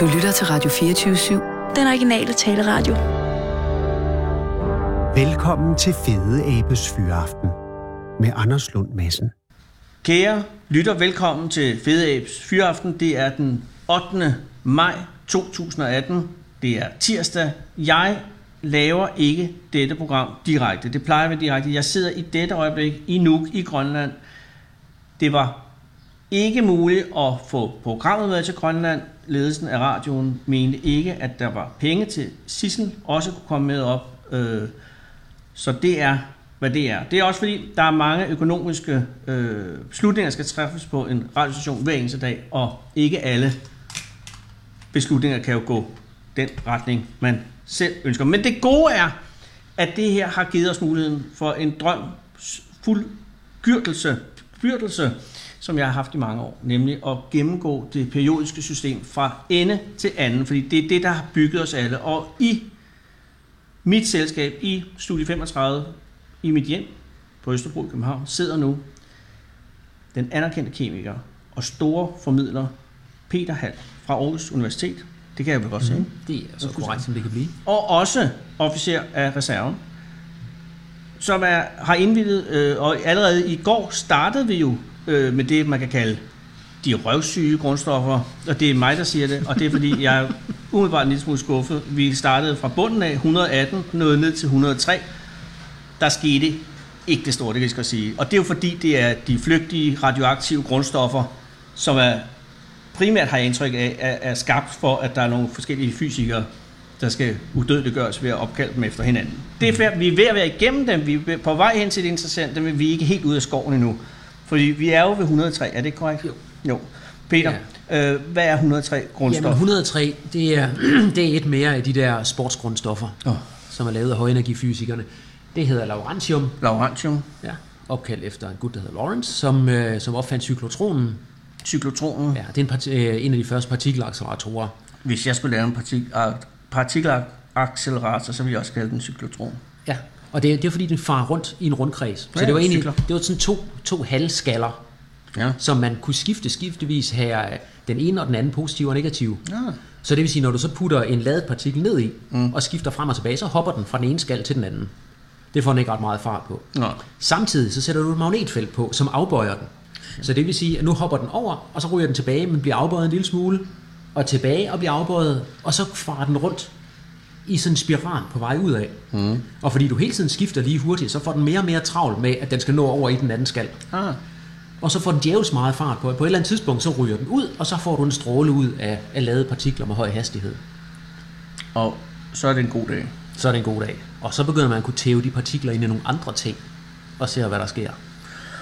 [0.00, 1.32] Du lytter til Radio 24-7.
[1.76, 2.94] Den originale taleradio.
[5.24, 7.50] Velkommen til Fede Abes Fyraften
[8.20, 9.30] med Anders Lund Madsen.
[10.02, 13.00] Kære lytter, velkommen til Fede Abes Fyraften.
[13.00, 14.34] Det er den 8.
[14.64, 14.94] maj
[15.26, 16.28] 2018.
[16.62, 17.52] Det er tirsdag.
[17.78, 18.18] Jeg
[18.62, 20.88] laver ikke dette program direkte.
[20.88, 21.74] Det plejer være direkte.
[21.74, 24.12] Jeg sidder i dette øjeblik i Nuuk i Grønland.
[25.20, 25.67] Det var
[26.30, 29.00] ikke muligt at få programmet med til Grønland.
[29.26, 33.80] Ledelsen af radioen mente ikke, at der var penge til Sissel også kunne komme med
[33.82, 34.18] op.
[34.32, 34.62] Øh,
[35.54, 36.18] Så det er,
[36.58, 37.04] hvad det er.
[37.10, 41.30] Det er også fordi, der er mange økonomiske øh, beslutninger, der skal træffes på en
[41.36, 43.52] radiostation hver eneste dag, og ikke alle
[44.92, 45.90] beslutninger kan jo gå
[46.36, 48.24] den retning, man selv ønsker.
[48.24, 49.10] Men det gode er,
[49.76, 52.02] at det her har givet os muligheden for en drøm
[52.82, 53.06] fuld
[53.62, 54.16] gyrdelse,
[54.62, 55.10] byrdelse,
[55.60, 59.78] som jeg har haft i mange år, nemlig at gennemgå det periodiske system fra ende
[59.98, 62.00] til anden, fordi det er det, der har bygget os alle.
[62.00, 62.62] Og i
[63.84, 65.84] mit selskab, i Studie 35,
[66.42, 66.84] i mit hjem
[67.42, 68.78] på Østerbro i København, sidder nu
[70.14, 71.14] den anerkendte kemiker
[71.56, 72.66] og store formidler
[73.28, 75.04] Peter Hall fra Aarhus Universitet.
[75.36, 75.98] Det kan jeg vel godt sige.
[75.98, 76.18] Mm-hmm.
[76.26, 77.48] Det er så korrekt, som det kan blive.
[77.66, 79.76] Og også officer af reserven,
[81.18, 84.76] som er, har indvidet, øh, og allerede i går startede vi jo
[85.08, 86.18] øh, med det, man kan kalde
[86.84, 90.18] de røvsyge grundstoffer, og det er mig, der siger det, og det er fordi, jeg
[90.18, 90.28] er
[90.72, 91.82] umiddelbart en lille smule skuffet.
[91.90, 95.00] Vi startede fra bunden af 118, nåede ned til 103.
[96.00, 96.54] Der skete
[97.06, 98.14] ikke det store, det kan jeg sige.
[98.18, 101.24] Og det er jo fordi, det er de flygtige radioaktive grundstoffer,
[101.74, 102.12] som er
[102.94, 106.44] primært har jeg indtryk af, er, er skabt for, at der er nogle forskellige fysikere,
[107.00, 109.34] der skal udødeliggøres ved at opkalde dem efter hinanden.
[109.60, 109.98] Det er fair.
[109.98, 111.06] Vi er ved at være igennem dem.
[111.06, 113.42] Vi er på vej hen til det interessante, men vi er ikke helt ude af
[113.42, 113.96] skoven endnu.
[114.48, 116.24] Fordi vi er jo ved 103, er det korrekt?
[116.24, 116.32] Jo.
[116.68, 116.80] Jo.
[117.28, 117.52] Peter,
[117.90, 118.12] ja.
[118.14, 119.42] øh, hvad er 103 grundstof?
[119.44, 120.68] Jamen 103, det er,
[121.16, 123.34] det er et mere af de der sportsgrundstoffer, Åh.
[123.70, 125.04] som er lavet af højenergifysikerne.
[125.56, 127.50] Det hedder laurentium, Laurentium, ja,
[127.88, 131.18] opkaldt efter en gut, der hedder Lawrence, som, øh, som opfandt cyklotronen.
[131.64, 132.36] cyklotronen.
[132.36, 134.68] Ja, det er en, parti- øh, en af de første partikelacceleratorer.
[135.02, 136.12] Hvis jeg skulle lave en partik-
[136.70, 139.52] partikelaccelerator, så ville jeg også kalde den cyklotron.
[139.86, 139.96] Ja,
[140.32, 142.20] og det, er- det er fordi, den farer rundt i en rundkreds.
[142.20, 142.92] Så Ja, det var egentlig cykler.
[142.92, 144.80] det var sådan to, to halvskaller,
[145.36, 145.52] Ja.
[145.58, 147.44] som man kunne skifte skiftevis have
[147.88, 149.36] den ene og den anden positive og negative.
[149.50, 149.56] ja.
[150.02, 152.54] Så det vil sige, når du så putter en ladet partikel ned i, mm.
[152.54, 154.88] og skifter frem og tilbage, så hopper den fra den ene skal til den anden.
[155.54, 156.62] Det får den ikke ret meget fart på.
[156.74, 156.86] Nå.
[157.18, 159.66] Samtidig så sætter du et magnetfelt på, som afbøjer den.
[160.22, 162.60] Så det vil sige, at nu hopper den over, og så ryger den tilbage, men
[162.60, 163.60] bliver afbøjet en lille smule,
[164.14, 166.70] og tilbage og bliver afbøjet, og så farer den rundt
[167.48, 168.88] i sådan en spiral på vej ud af.
[169.12, 169.42] Mm.
[169.62, 172.18] Og fordi du hele tiden skifter lige hurtigt, så får den mere og mere travlt
[172.18, 173.68] med, at den skal nå over i den anden skal.
[173.92, 174.14] Ah.
[174.82, 176.12] Og så får den djævels meget fart på.
[176.12, 178.50] På et eller andet tidspunkt, så ryger den ud, og så får du en stråle
[178.52, 180.54] ud af, af ladede partikler med høj hastighed.
[181.74, 181.96] Og
[182.34, 183.06] så er det en god dag.
[183.36, 183.96] Så er det en god dag.
[184.20, 186.56] Og så begynder man at kunne tæve de partikler ind i nogle andre ting,
[187.18, 187.90] og se, hvad der sker.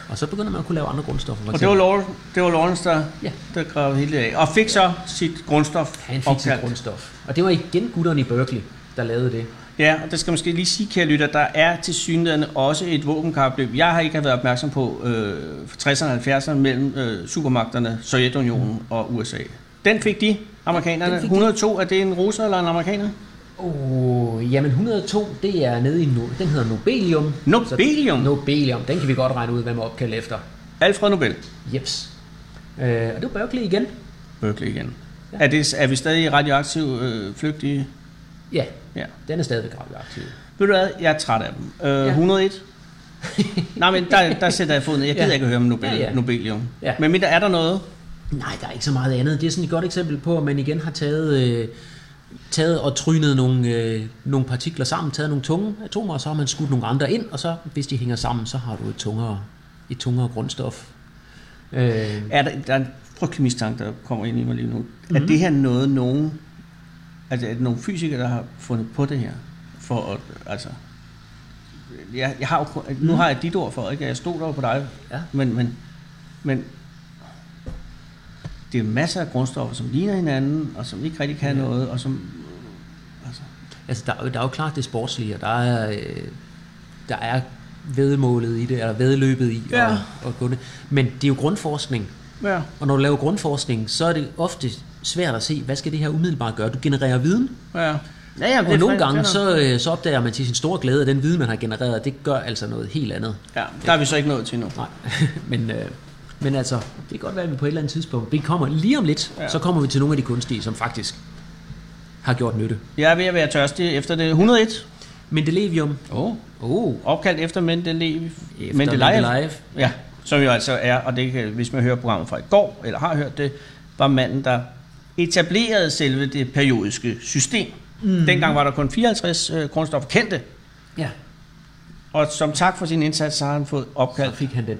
[0.08, 1.44] Og så begynder man at kunne lave andre grundstoffer.
[1.44, 1.74] for Og det var.
[1.74, 3.30] Lawrence, det var Lawrence, der, Ja.
[3.54, 4.32] der gravede hele det af.
[4.36, 6.60] Og fik så sit grundstof Han fik sit opkaldt.
[6.60, 7.10] grundstof.
[7.28, 8.60] Og det var igen gutterne i Berkeley,
[8.96, 9.46] der lavede det.
[9.78, 13.06] Ja, og det skal måske lige sige, kære lytter, der er til synligheden også et
[13.06, 13.68] våbenkapløb.
[13.74, 15.34] Jeg har ikke været opmærksom på øh,
[15.66, 18.84] for 60'erne og 70'erne mellem øh, supermagterne, Sovjetunionen mm.
[18.90, 19.38] og USA.
[19.84, 20.36] Den fik de,
[20.66, 21.20] amerikanerne.
[21.20, 21.34] Fik de.
[21.34, 23.08] 102, er det en russer eller en amerikaner?
[23.58, 27.32] Oh, jamen 102, det er nede i, no, den hedder Nobelium.
[27.44, 28.18] Nobelium?
[28.18, 30.38] Så, Nobelium, den kan vi godt regne ud, hvad man opkaldt efter.
[30.80, 31.34] Alfred Nobel.
[31.74, 32.10] Jeps.
[32.82, 33.86] Øh, og det var Berkeley igen.
[34.40, 34.94] Berkeley igen.
[35.32, 35.38] Ja.
[35.40, 37.86] Er, det, er vi stadig radioaktive øh, flygtige?
[38.52, 38.64] Ja,
[38.96, 39.04] Ja.
[39.28, 40.22] den er stadigvæk radioaktiv.
[40.58, 41.88] Ved du hvad, jeg er træt af dem.
[41.88, 42.10] Øh, Ja.
[42.10, 42.62] 101?
[43.76, 45.06] Nej, men der, der sætter jeg foden ned.
[45.06, 45.32] Jeg gider Ja.
[45.32, 46.12] ikke at høre om Nobel, Ja, ja.
[46.12, 46.60] Nobelium.
[46.82, 46.94] Ja.
[46.98, 47.80] Men mindre er der noget?
[48.30, 49.40] Nej, der er ikke så meget andet.
[49.40, 51.68] Det er sådan et godt eksempel på, at man igen har taget, øh,
[52.50, 56.36] taget og trynet nogle, øh, nogle partikler sammen, taget nogle tunge atomer, og så har
[56.36, 58.96] man skudt nogle andre ind, og så, hvis de hænger sammen, så har du et
[58.96, 59.40] tungere,
[59.90, 60.86] et tungere grundstof.
[61.72, 64.76] Øh, Er der, der er en frygtelig mistanke, der kommer ind i mig lige nu.
[64.78, 64.90] Mm-hmm.
[65.08, 65.22] Mhm.
[65.22, 66.32] Er det her noget, nogen...
[67.30, 69.32] Altså, er det nogle fysikere, der har fundet på det her?
[69.80, 70.68] For at, altså...
[72.14, 74.06] Jeg, jeg har jo, nu har jeg dit ord for, ikke?
[74.06, 74.86] Jeg stod der på dig.
[75.10, 75.20] Ja.
[75.32, 75.76] Men, men,
[76.42, 76.64] men
[78.72, 81.62] det er masser af grundstoffer, som ligner hinanden, og som ikke rigtig kan ja.
[81.62, 82.30] noget, og som...
[83.26, 83.40] Altså,
[83.88, 86.28] altså, der, er der er jo klart det sportslige, og der er, øh,
[87.08, 87.40] der er
[87.84, 89.92] vedmålet i det, eller vedløbet i Ja.
[90.26, 90.58] at gå det.
[90.90, 92.08] Men det er jo grundforskning,
[92.42, 92.60] ja.
[92.80, 94.70] og når du laver grundforskning, så er det ofte
[95.06, 96.68] svært at se, hvad skal det her umiddelbart gøre?
[96.68, 97.80] Du genererer viden, Ja,
[98.41, 101.06] ja, ja og nogle gange så, øh, så opdager man til sin store glæde, at
[101.06, 103.36] den viden, man har genereret, det gør altså noget helt andet.
[103.56, 104.70] Ja, der er vi så ikke nået til nu.
[104.76, 104.86] Nej,
[105.50, 105.84] men, øh,
[106.41, 108.68] men altså, det kan godt være, at vi på et eller andet tidspunkt, vi kommer
[108.68, 109.48] lige om lidt, ja.
[109.48, 111.14] Så kommer vi til nogle af de kunstige, som faktisk
[112.22, 112.78] har gjort nytte.
[112.98, 114.86] Jeg er ved at være tørstig efter det 101.
[115.30, 115.98] Mendelevium.
[116.12, 116.34] Oh.
[116.60, 118.22] Oh, Opkaldt efter Mendeleev.
[118.60, 119.22] efter Mendeleev.
[119.22, 119.50] Mendeleev.
[119.76, 119.91] Ja,
[120.24, 122.98] som jo altså er, og det kan, hvis man hører programmet fra i går, eller
[122.98, 123.52] har hørt det,
[123.98, 124.60] var manden, der
[125.18, 127.66] etablerede selve det periodiske system.
[128.03, 128.27] Mm.
[128.27, 130.41] Dengang var der kun 54 øh, grundstoffer kendte,
[130.98, 131.09] Ja,
[132.13, 134.36] og som tak for sin indsats, så har han fået så opkaldt.
[134.36, 134.78] fik han den.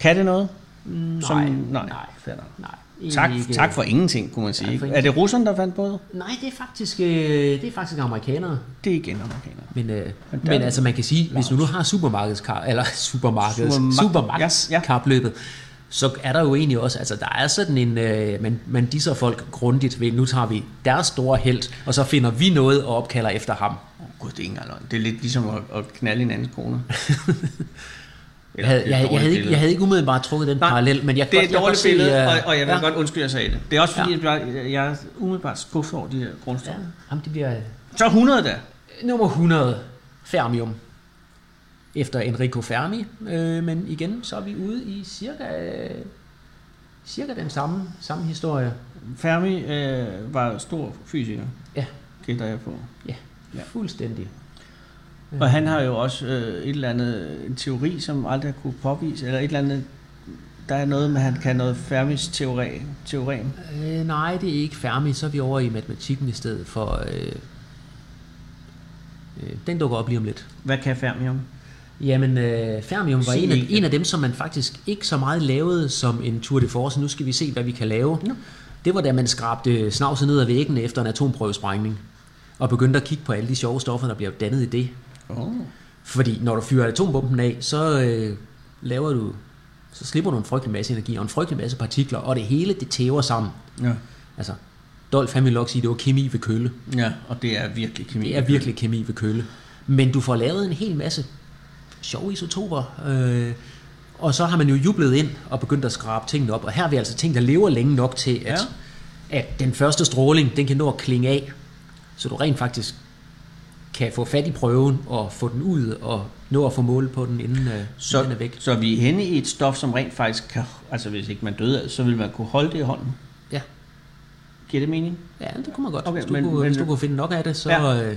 [0.00, 0.48] Kan det noget?
[0.84, 1.82] Nej, Som- nej, nej.
[2.26, 3.10] nej, nej.
[3.10, 4.72] Tak, Ikke- tak for ingenting, kunne man sige.
[4.72, 4.88] Ikke?
[4.88, 5.98] Er det russerne, der fandt på det?
[6.12, 8.58] Nej, det er faktisk, øh, det er faktisk amerikanere.
[8.84, 9.64] Det er igen amerikanere.
[9.74, 10.06] Men, øh,
[10.42, 14.74] Men altså man kan sige, hvis du nu har supermarkedskar, eller supermarkeds, Superma- supermarkeds Ja,
[14.76, 14.80] ja.
[15.90, 19.14] Så er der jo egentlig også, altså der er sådan en, øh, man, man disser
[19.14, 22.96] folk grundigt ved, nu tager vi deres store held, og så finder vi noget og
[22.96, 23.70] opkalder efter ham.
[24.00, 24.90] Oh, Gud, det er ikke engang.
[24.90, 26.80] Det er lidt ligesom at, at knalde en anden kone.
[28.58, 31.16] Jeg havde, jeg, jeg, havde ikke, jeg havde ikke umiddelbart trukket den Nej, parallel, men
[31.16, 32.80] jeg det er godt- et dårligt godt se, billede, øh, og, og jeg vil ja,
[32.80, 33.58] godt undskylde, at jeg sagde det.
[33.70, 34.30] Det er også fordi, Ja.
[34.32, 36.80] jeg, jeg er umiddelbart skuffet over de her grundstoffer.
[36.80, 36.86] Ja.
[37.10, 37.54] jamen, det bliver
[37.96, 38.54] Så 100 da.
[39.04, 39.78] nummer 100,
[40.24, 40.74] Fermium.
[41.94, 45.44] Efter Enrico Fermi, øh, men igen, så er vi ude i cirka,
[47.06, 48.72] cirka den samme, samme historie.
[49.16, 51.42] Fermi øh, var stor fysiker,
[51.76, 51.84] Ja,
[52.26, 52.74] gætter jeg på.
[53.08, 53.14] ja,
[53.54, 53.60] Ja.
[53.66, 54.28] fuldstændig.
[55.40, 59.26] Og han har jo også øh, et eller andet, en teori, som aldrig kunne påvise,
[59.26, 59.84] eller et eller andet,
[60.68, 63.46] der er noget med, han kan noget Fermis teori, teorem.
[63.84, 67.04] Øh, nej, det er ikke Fermi, så er vi over i matematikken i stedet for...
[67.08, 67.32] Øh,
[69.42, 70.46] øh, den dukker op lige om lidt.
[70.64, 71.40] Hvad kan Fermium?
[72.00, 75.42] Jamen, øh, Fermium var en af, en af dem, som man faktisk ikke så meget
[75.42, 77.00] lavede som en Tour de Force.
[77.00, 78.18] Nu skal vi se, hvad vi kan lave.
[78.24, 78.34] Nå.
[78.84, 81.98] Det var da man skrabte snavset ned ad væggen efter en atomprøvesprængning.
[82.58, 84.88] Og begyndte at kigge på alle de sjove stoffer, der bliver dannet i det.
[85.28, 85.52] Oh.
[86.04, 88.36] Fordi når du fyrer atombomben af, så øh,
[88.82, 89.32] laver du,
[89.92, 92.74] så slipper du en frygtelig masse energi og en frygtelig masse partikler, og det hele
[92.74, 93.50] det tæver sammen.
[93.82, 93.92] Ja.
[94.36, 94.52] Altså,
[95.12, 96.70] Dolph han ville nok sige, at det var kemi ved køle.
[96.96, 98.24] ja, og det er virkelig kemi.
[98.28, 99.44] Det er virkelig kemi ved køle.
[99.86, 101.24] Men du får lavet en hel masse
[102.02, 103.52] sjove isotoper, øh,
[104.18, 106.64] og så har man jo jublet ind og begyndt at skrabe tingene op.
[106.64, 108.60] Og her er vi altså ting, der lever længe nok til, at,
[109.30, 109.38] Ja.
[109.38, 111.52] at den første stråling, den kan nå at klinge af,
[112.16, 112.94] så du rent faktisk
[113.94, 117.26] kan få fat i prøven og få den ud og nå at få mål på
[117.26, 118.56] den, inden, øh, Så, inden den er væk.
[118.58, 121.54] så vi er henne i et stof, som rent faktisk kan, altså hvis ikke man
[121.54, 123.14] døde, af så ville man kunne holde det i hånden.
[123.52, 123.60] Ja.
[124.68, 125.18] Giver det mening?
[125.40, 126.06] Ja, det kunne man godt.
[126.06, 127.70] Okay, hvis, du men- kunne, men- hvis du kunne finde nok af det, så...
[127.70, 128.02] Ja.
[128.10, 128.16] Øh,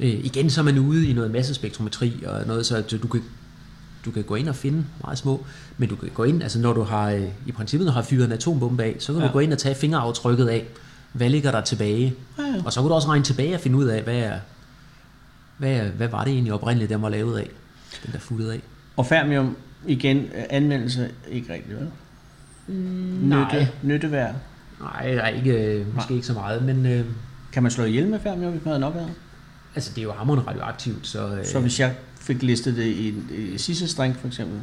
[0.00, 3.22] øh, igen, så er man ude i noget massespektrometri og noget, så du kan,
[4.04, 5.44] du kan gå ind og finde meget små,
[5.78, 8.02] men du kan gå ind, altså når du har, øh, i princippet når du har
[8.02, 9.28] fyret en atombombe af, så kan ja.
[9.28, 10.66] Du gå ind og tage fingeraftrykket af,
[11.12, 12.62] hvad ligger der tilbage, Ja, ja.
[12.64, 14.38] og så kan du også regne tilbage og finde ud af, hvad, er,
[15.58, 17.50] hvad, er, hvad var det egentlig oprindeligt, den var lavet af,
[18.04, 18.60] den der futtet af.
[18.96, 19.56] Og fermium,
[19.86, 21.88] igen, anvendelse ikke rigtigt, vel?
[22.68, 23.44] nej.
[23.44, 24.34] Nytte, nytteværd.
[24.80, 27.04] Nej, nej ikke, øh, måske ikke så meget, men øh,
[27.52, 29.06] Kan man slå ihjel med fermium, hvis man havde nok af?
[29.74, 31.26] Altså, det er jo hammerende radioaktivt, så...
[31.26, 33.14] Øh, Så hvis jeg fik listet det i,
[33.54, 34.58] i sidste streng, for eksempel.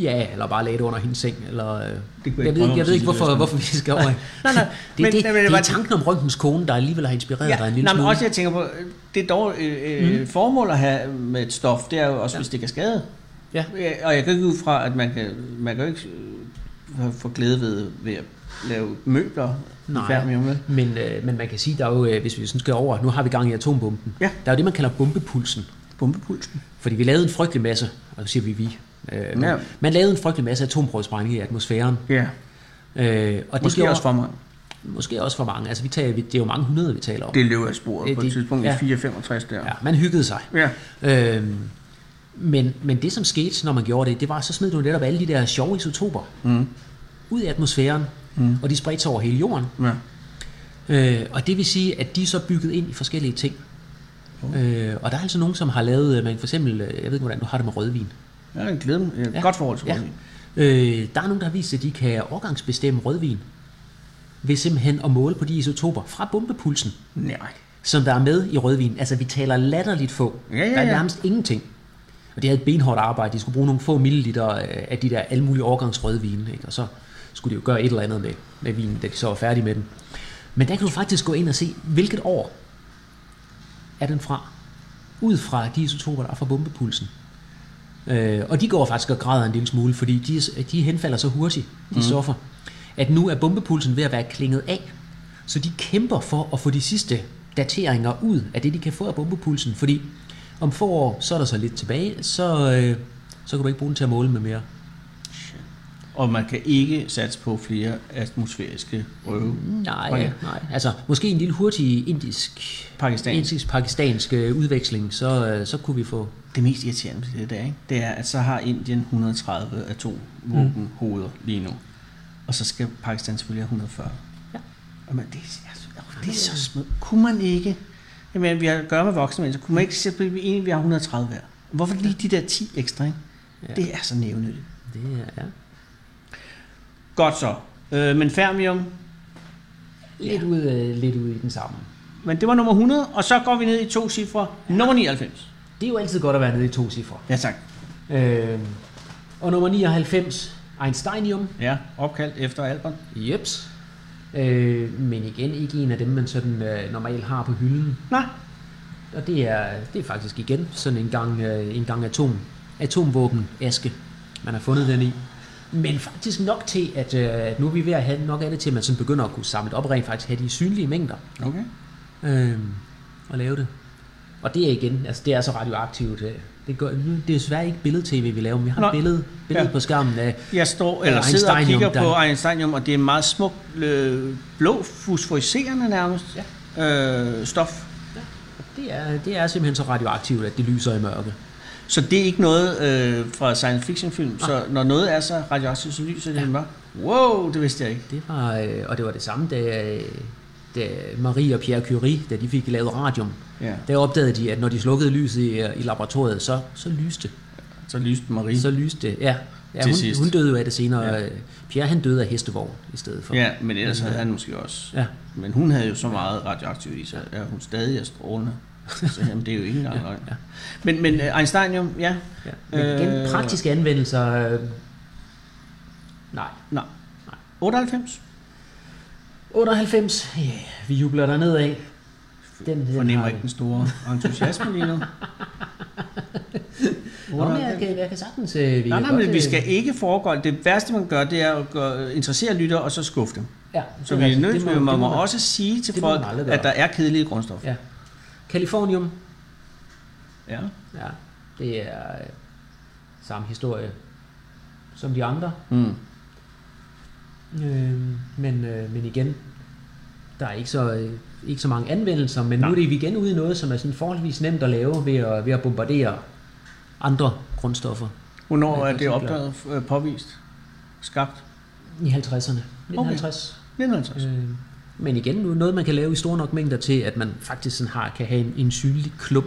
[0.00, 1.74] Ja, eller bare lagde det under hendes seng, eller...
[1.74, 4.02] øh, kunne jeg, jeg ved, jeg ved ikke, hvorfor, hvorfor vi skal over.
[4.44, 4.54] Nej, nej,
[4.96, 7.06] det, men- det, det, men- men det var- er tanken om Røntgens kone, der alligevel
[7.06, 8.08] har inspireret dig en lille nej, men smule.
[8.10, 8.68] også jeg tænker på, øh,
[9.14, 10.26] det er dog øh, mm.
[10.26, 12.38] formål at have med et stof, det er jo også, ja.
[12.38, 13.02] hvis det kan skade.
[13.54, 13.64] Ja.
[13.78, 15.26] Ja, Og jeg kan ikke ud fra, at man kan,
[15.58, 16.08] man kan jo ikke
[17.06, 18.24] øh, få glæde ved, ved at
[18.68, 19.54] lave møbler
[19.88, 20.06] Nej.
[20.06, 20.58] fermium, vel?
[20.68, 23.02] Men, øh, men man kan sige, der er jo, øh, hvis vi sådan skal over,
[23.02, 24.14] nu har vi gang i atombomben.
[24.20, 24.30] Ja.
[24.44, 25.64] Der er jo det, man kalder bombepulsen.
[25.98, 26.62] Bombepulsen.
[26.80, 28.78] Fordi vi lavede en frygtelig masse, og så siger vi vi.
[29.12, 29.56] Øh, Ja.
[29.80, 31.98] Man lavede en frygtelig masse atomprøvesprængning i atmosfæren.
[32.08, 32.26] Ja,
[32.96, 34.28] Øh, og det måske gjorde, også for mig.
[34.84, 35.68] Måske også for mange.
[35.68, 37.32] Altså, vi taler, vi- det er jo mange hundrede, vi taler om.
[37.32, 38.74] Det løber af sporet på et tidspunkt ja.
[38.74, 39.56] i 465 der.
[39.56, 40.38] Ja, man hyggede sig.
[40.54, 40.68] ja.
[41.36, 41.56] Øhm,
[42.36, 45.02] men, men det, som skete, når man gjorde det, det var, så smed du netop
[45.02, 46.68] alle de der sjove isotoper Mm.
[47.30, 48.02] Ud i atmosfæren,
[48.36, 48.56] mm.
[48.62, 49.64] og de spredte sig over hele jorden.
[49.80, 49.92] ja.
[50.90, 53.54] Øh, og det vil sige, at de er så bygget ind i forskellige ting.
[54.56, 57.04] Øh, og der er altså nogen, som har lavet, øh, man for eksempel, øh, jeg
[57.04, 58.06] ved ikke, hvordan du har det med rødvin.
[58.54, 59.10] Ja, jeg glæder mig.
[59.16, 59.24] Ja.
[59.34, 59.40] Ja.
[59.40, 59.94] Godt forhold til Ja.
[59.94, 60.10] rødvin.
[60.56, 63.38] Øh, der er nogen, der har vist, at de kan årgangsbestemme rødvin
[64.42, 67.36] ved simpelthen at måle på de isotoper fra bombepulsen, Nej.
[67.82, 68.96] som der er med i rødvin.
[68.98, 70.38] Altså, vi taler latterligt få.
[70.52, 70.92] Ja, ja, Der er ja.
[70.92, 71.62] nærmest ingenting.
[72.36, 73.32] Og det havde et benhårdt arbejde.
[73.32, 76.64] De skulle bruge nogle få milliliter øh, af de der alle mulige årgangsrødvin, ikke?
[76.66, 76.86] og så
[77.38, 79.64] skulle de jo gøre et eller andet med, med vinen, da de så var færdige
[79.64, 79.84] med den.
[80.54, 82.52] Men der kan du faktisk gå ind og se, hvilket år
[84.00, 84.48] er den fra.
[85.20, 87.08] Ud fra de isotoper, der er fra bombepulsen.
[88.06, 91.28] Øh, og de går faktisk og græder en lille smule, fordi de, de henfalder så
[91.28, 92.02] hurtigt, de mm.
[92.02, 92.34] stoffer,
[92.96, 94.92] at nu er bombepulsen ved at være klinget af.
[95.46, 97.20] Så de kæmper for at få de sidste
[97.56, 99.74] dateringer ud af det, de kan få af bombepulsen.
[99.74, 100.02] Fordi
[100.60, 102.96] om få år, så er der så lidt tilbage, så, øh,
[103.44, 104.60] så kan du ikke bruge den til at måle med mere.
[106.18, 109.56] Og man kan ikke satse på flere atmosfæriske prøve.
[109.84, 110.30] Nej, Okay.
[110.42, 110.60] nej.
[110.72, 112.60] Altså, måske en lille hurtig indisk,
[112.98, 113.34] Pakistan.
[113.34, 116.28] indisk-pakistansk øh, udveksling, så, øh, så kunne vi få...
[116.54, 117.74] Det mest irriterende ved det der, ikke?
[117.88, 121.70] det er, at så har Indien 130 atomvåbenhoveder lige nu.
[122.46, 124.10] Og så skal Pakistan selvfølgelig have 140.
[124.54, 124.58] Ja.
[125.06, 125.88] Og man, det, er, altså,
[126.24, 126.88] det er så smukt.
[127.00, 127.76] Kunne man ikke...
[128.34, 129.64] Jamen, vi har at gøre med voksne mennesker.
[129.66, 131.40] Kunne man ikke sætte, at vi har 130 hver?
[131.70, 133.16] Hvorfor lige de der 10 ekstra, ikke?
[133.68, 133.74] Ja.
[133.74, 134.64] Det er så nævnyttigt.
[134.94, 135.48] Det er, ja.
[137.18, 137.54] Godt så.
[137.92, 138.84] Øh, men Fermium,
[140.18, 141.76] Lidt, ud, øh, lidt ud i den samme.
[142.24, 144.46] men det var nummer 100, og så går vi ned i to cifre.
[144.68, 145.48] Nummer 99.
[145.80, 147.16] Det er jo altid godt at være nede i to cifre.
[147.28, 147.54] Ja, tak.
[148.10, 148.58] Øh,
[149.40, 151.48] og nummer 99, Einsteinium.
[151.60, 152.92] Ja, opkaldt efter Albert.
[153.16, 153.68] Jeps.
[154.34, 157.98] Øh, men igen ikke en af dem, man sådan øh, normalt har på hylden.
[158.10, 158.24] Nej.
[159.16, 162.38] Og det er, det er faktisk igen sådan en gang, øh, en gang atom,
[162.80, 163.92] atomvåben aske,
[164.44, 165.12] man har fundet den i.
[165.72, 168.50] Men faktisk nok til, at, øh, at nu er vi ved at have nok af
[168.50, 170.40] det til, at man sådan begynder at kunne samle det op og rent faktisk have
[170.40, 171.62] de synlige mængder Okay.
[172.22, 172.58] øh,
[173.28, 173.66] og lave det.
[174.42, 176.22] Og det er igen, altså det er så radioaktivt.
[176.22, 176.30] øh,
[176.66, 178.86] Det, gør, det er desværre ikke billede-tv, vi laver, men vi har Nå.
[178.86, 179.72] et billede, billede Ja.
[179.72, 182.98] på skærmen af, Jeg står, eller sidder og kigger på der- Einsteinium, og det er
[182.98, 186.24] meget smukt øh, blå, fosforiserende nærmest
[186.78, 187.84] øh, stof.
[188.76, 191.34] det er, det er simpelthen så radioaktivt, at det lyser i mørke.
[191.88, 194.38] Så det er ikke noget øh, fra science fiction film.
[194.38, 196.46] Så når noget er så radioaktivt, så lyser det ja.
[196.46, 196.68] mørkt.
[197.02, 198.02] Wow, det vidste jeg ikke.
[198.10, 199.98] Det var, øh, og det var det samme, da,
[200.74, 203.72] da Marie og Pierre Curie, da de fik lavet radium, Ja.
[203.88, 207.30] der opdagede de, at når de slukkede lyset i, i laboratoriet, så, så lyste
[207.88, 208.60] Så lyste Marie.
[208.60, 209.34] Så lyste det, ja.
[209.74, 210.20] ja Til hun, sidst.
[210.20, 211.02] hun døde jo af det senere.
[211.04, 211.18] Ja.
[211.18, 211.26] Ja.
[211.68, 213.34] Pierre han døde af hestevogn i stedet for.
[213.34, 214.86] Ja, men ellers havde han måske også.
[214.94, 215.04] Ja.
[215.34, 218.52] Men hun havde jo så meget radioaktivt i sig, at hun stadig er strålende.
[218.88, 220.18] Så jamen, det er jo ikke engang løgn.
[220.28, 220.34] ja.
[220.82, 222.16] Men, men øh, Einsteinium, ja.
[222.46, 222.50] ja.
[222.70, 223.30] Men igen, Øh.
[223.30, 224.52] praktiske anvendelser...
[224.52, 224.60] Øh,
[226.32, 226.46] nej.
[226.70, 226.84] Nej.
[227.60, 228.20] 98.
[229.54, 230.42] 98, ja,
[230.88, 231.74] vi jubler der nedad.
[232.66, 234.98] Den, den Fornemmer ikke den store entusiasme lige nu.
[237.30, 238.56] Nå, men jeg kan, jeg kan sagtens...
[238.56, 240.34] Øh, vi Nej, nej, godt, men vi øh, skal ikke foregå.
[240.34, 243.46] Det værste, man gør, det er at gøre, interessere lytter og så skuffe dem.
[243.74, 246.62] Ja, Så vi er nødt til, man må det man- også sige til folk, at
[246.62, 247.68] der er kedelige grundstoffer.
[247.68, 247.74] Ja.
[248.48, 249.10] Californium,
[250.48, 250.60] Ja.
[250.94, 251.08] ja,
[251.58, 252.26] det er øh,
[253.22, 253.90] samme historie
[254.96, 255.52] som de andre.
[255.70, 255.94] Mm.
[257.62, 257.92] Øh,
[258.38, 259.34] men, øh, men igen,
[260.40, 261.12] der er ikke så, øh,
[261.46, 262.68] ikke så mange anvendelser, men Nej.
[262.68, 265.06] nu er det vi igen ude i noget, som er sådan forholdsvis nemt at lave
[265.06, 266.18] ved at, ved at bombardere
[267.00, 268.08] andre grundstoffer
[268.48, 270.38] Hvornår er det opdaget, øh, påvist,
[271.00, 271.44] skabt?
[272.02, 272.62] i 50'erne.
[272.88, 273.60] 1950.
[273.78, 274.24] 1950.
[274.24, 274.44] Øh,
[274.98, 277.30] men igen, nu er noget, man kan lave i store nok mængder til, at man
[277.40, 279.44] faktisk sådan har, kan have en, en synlig klub.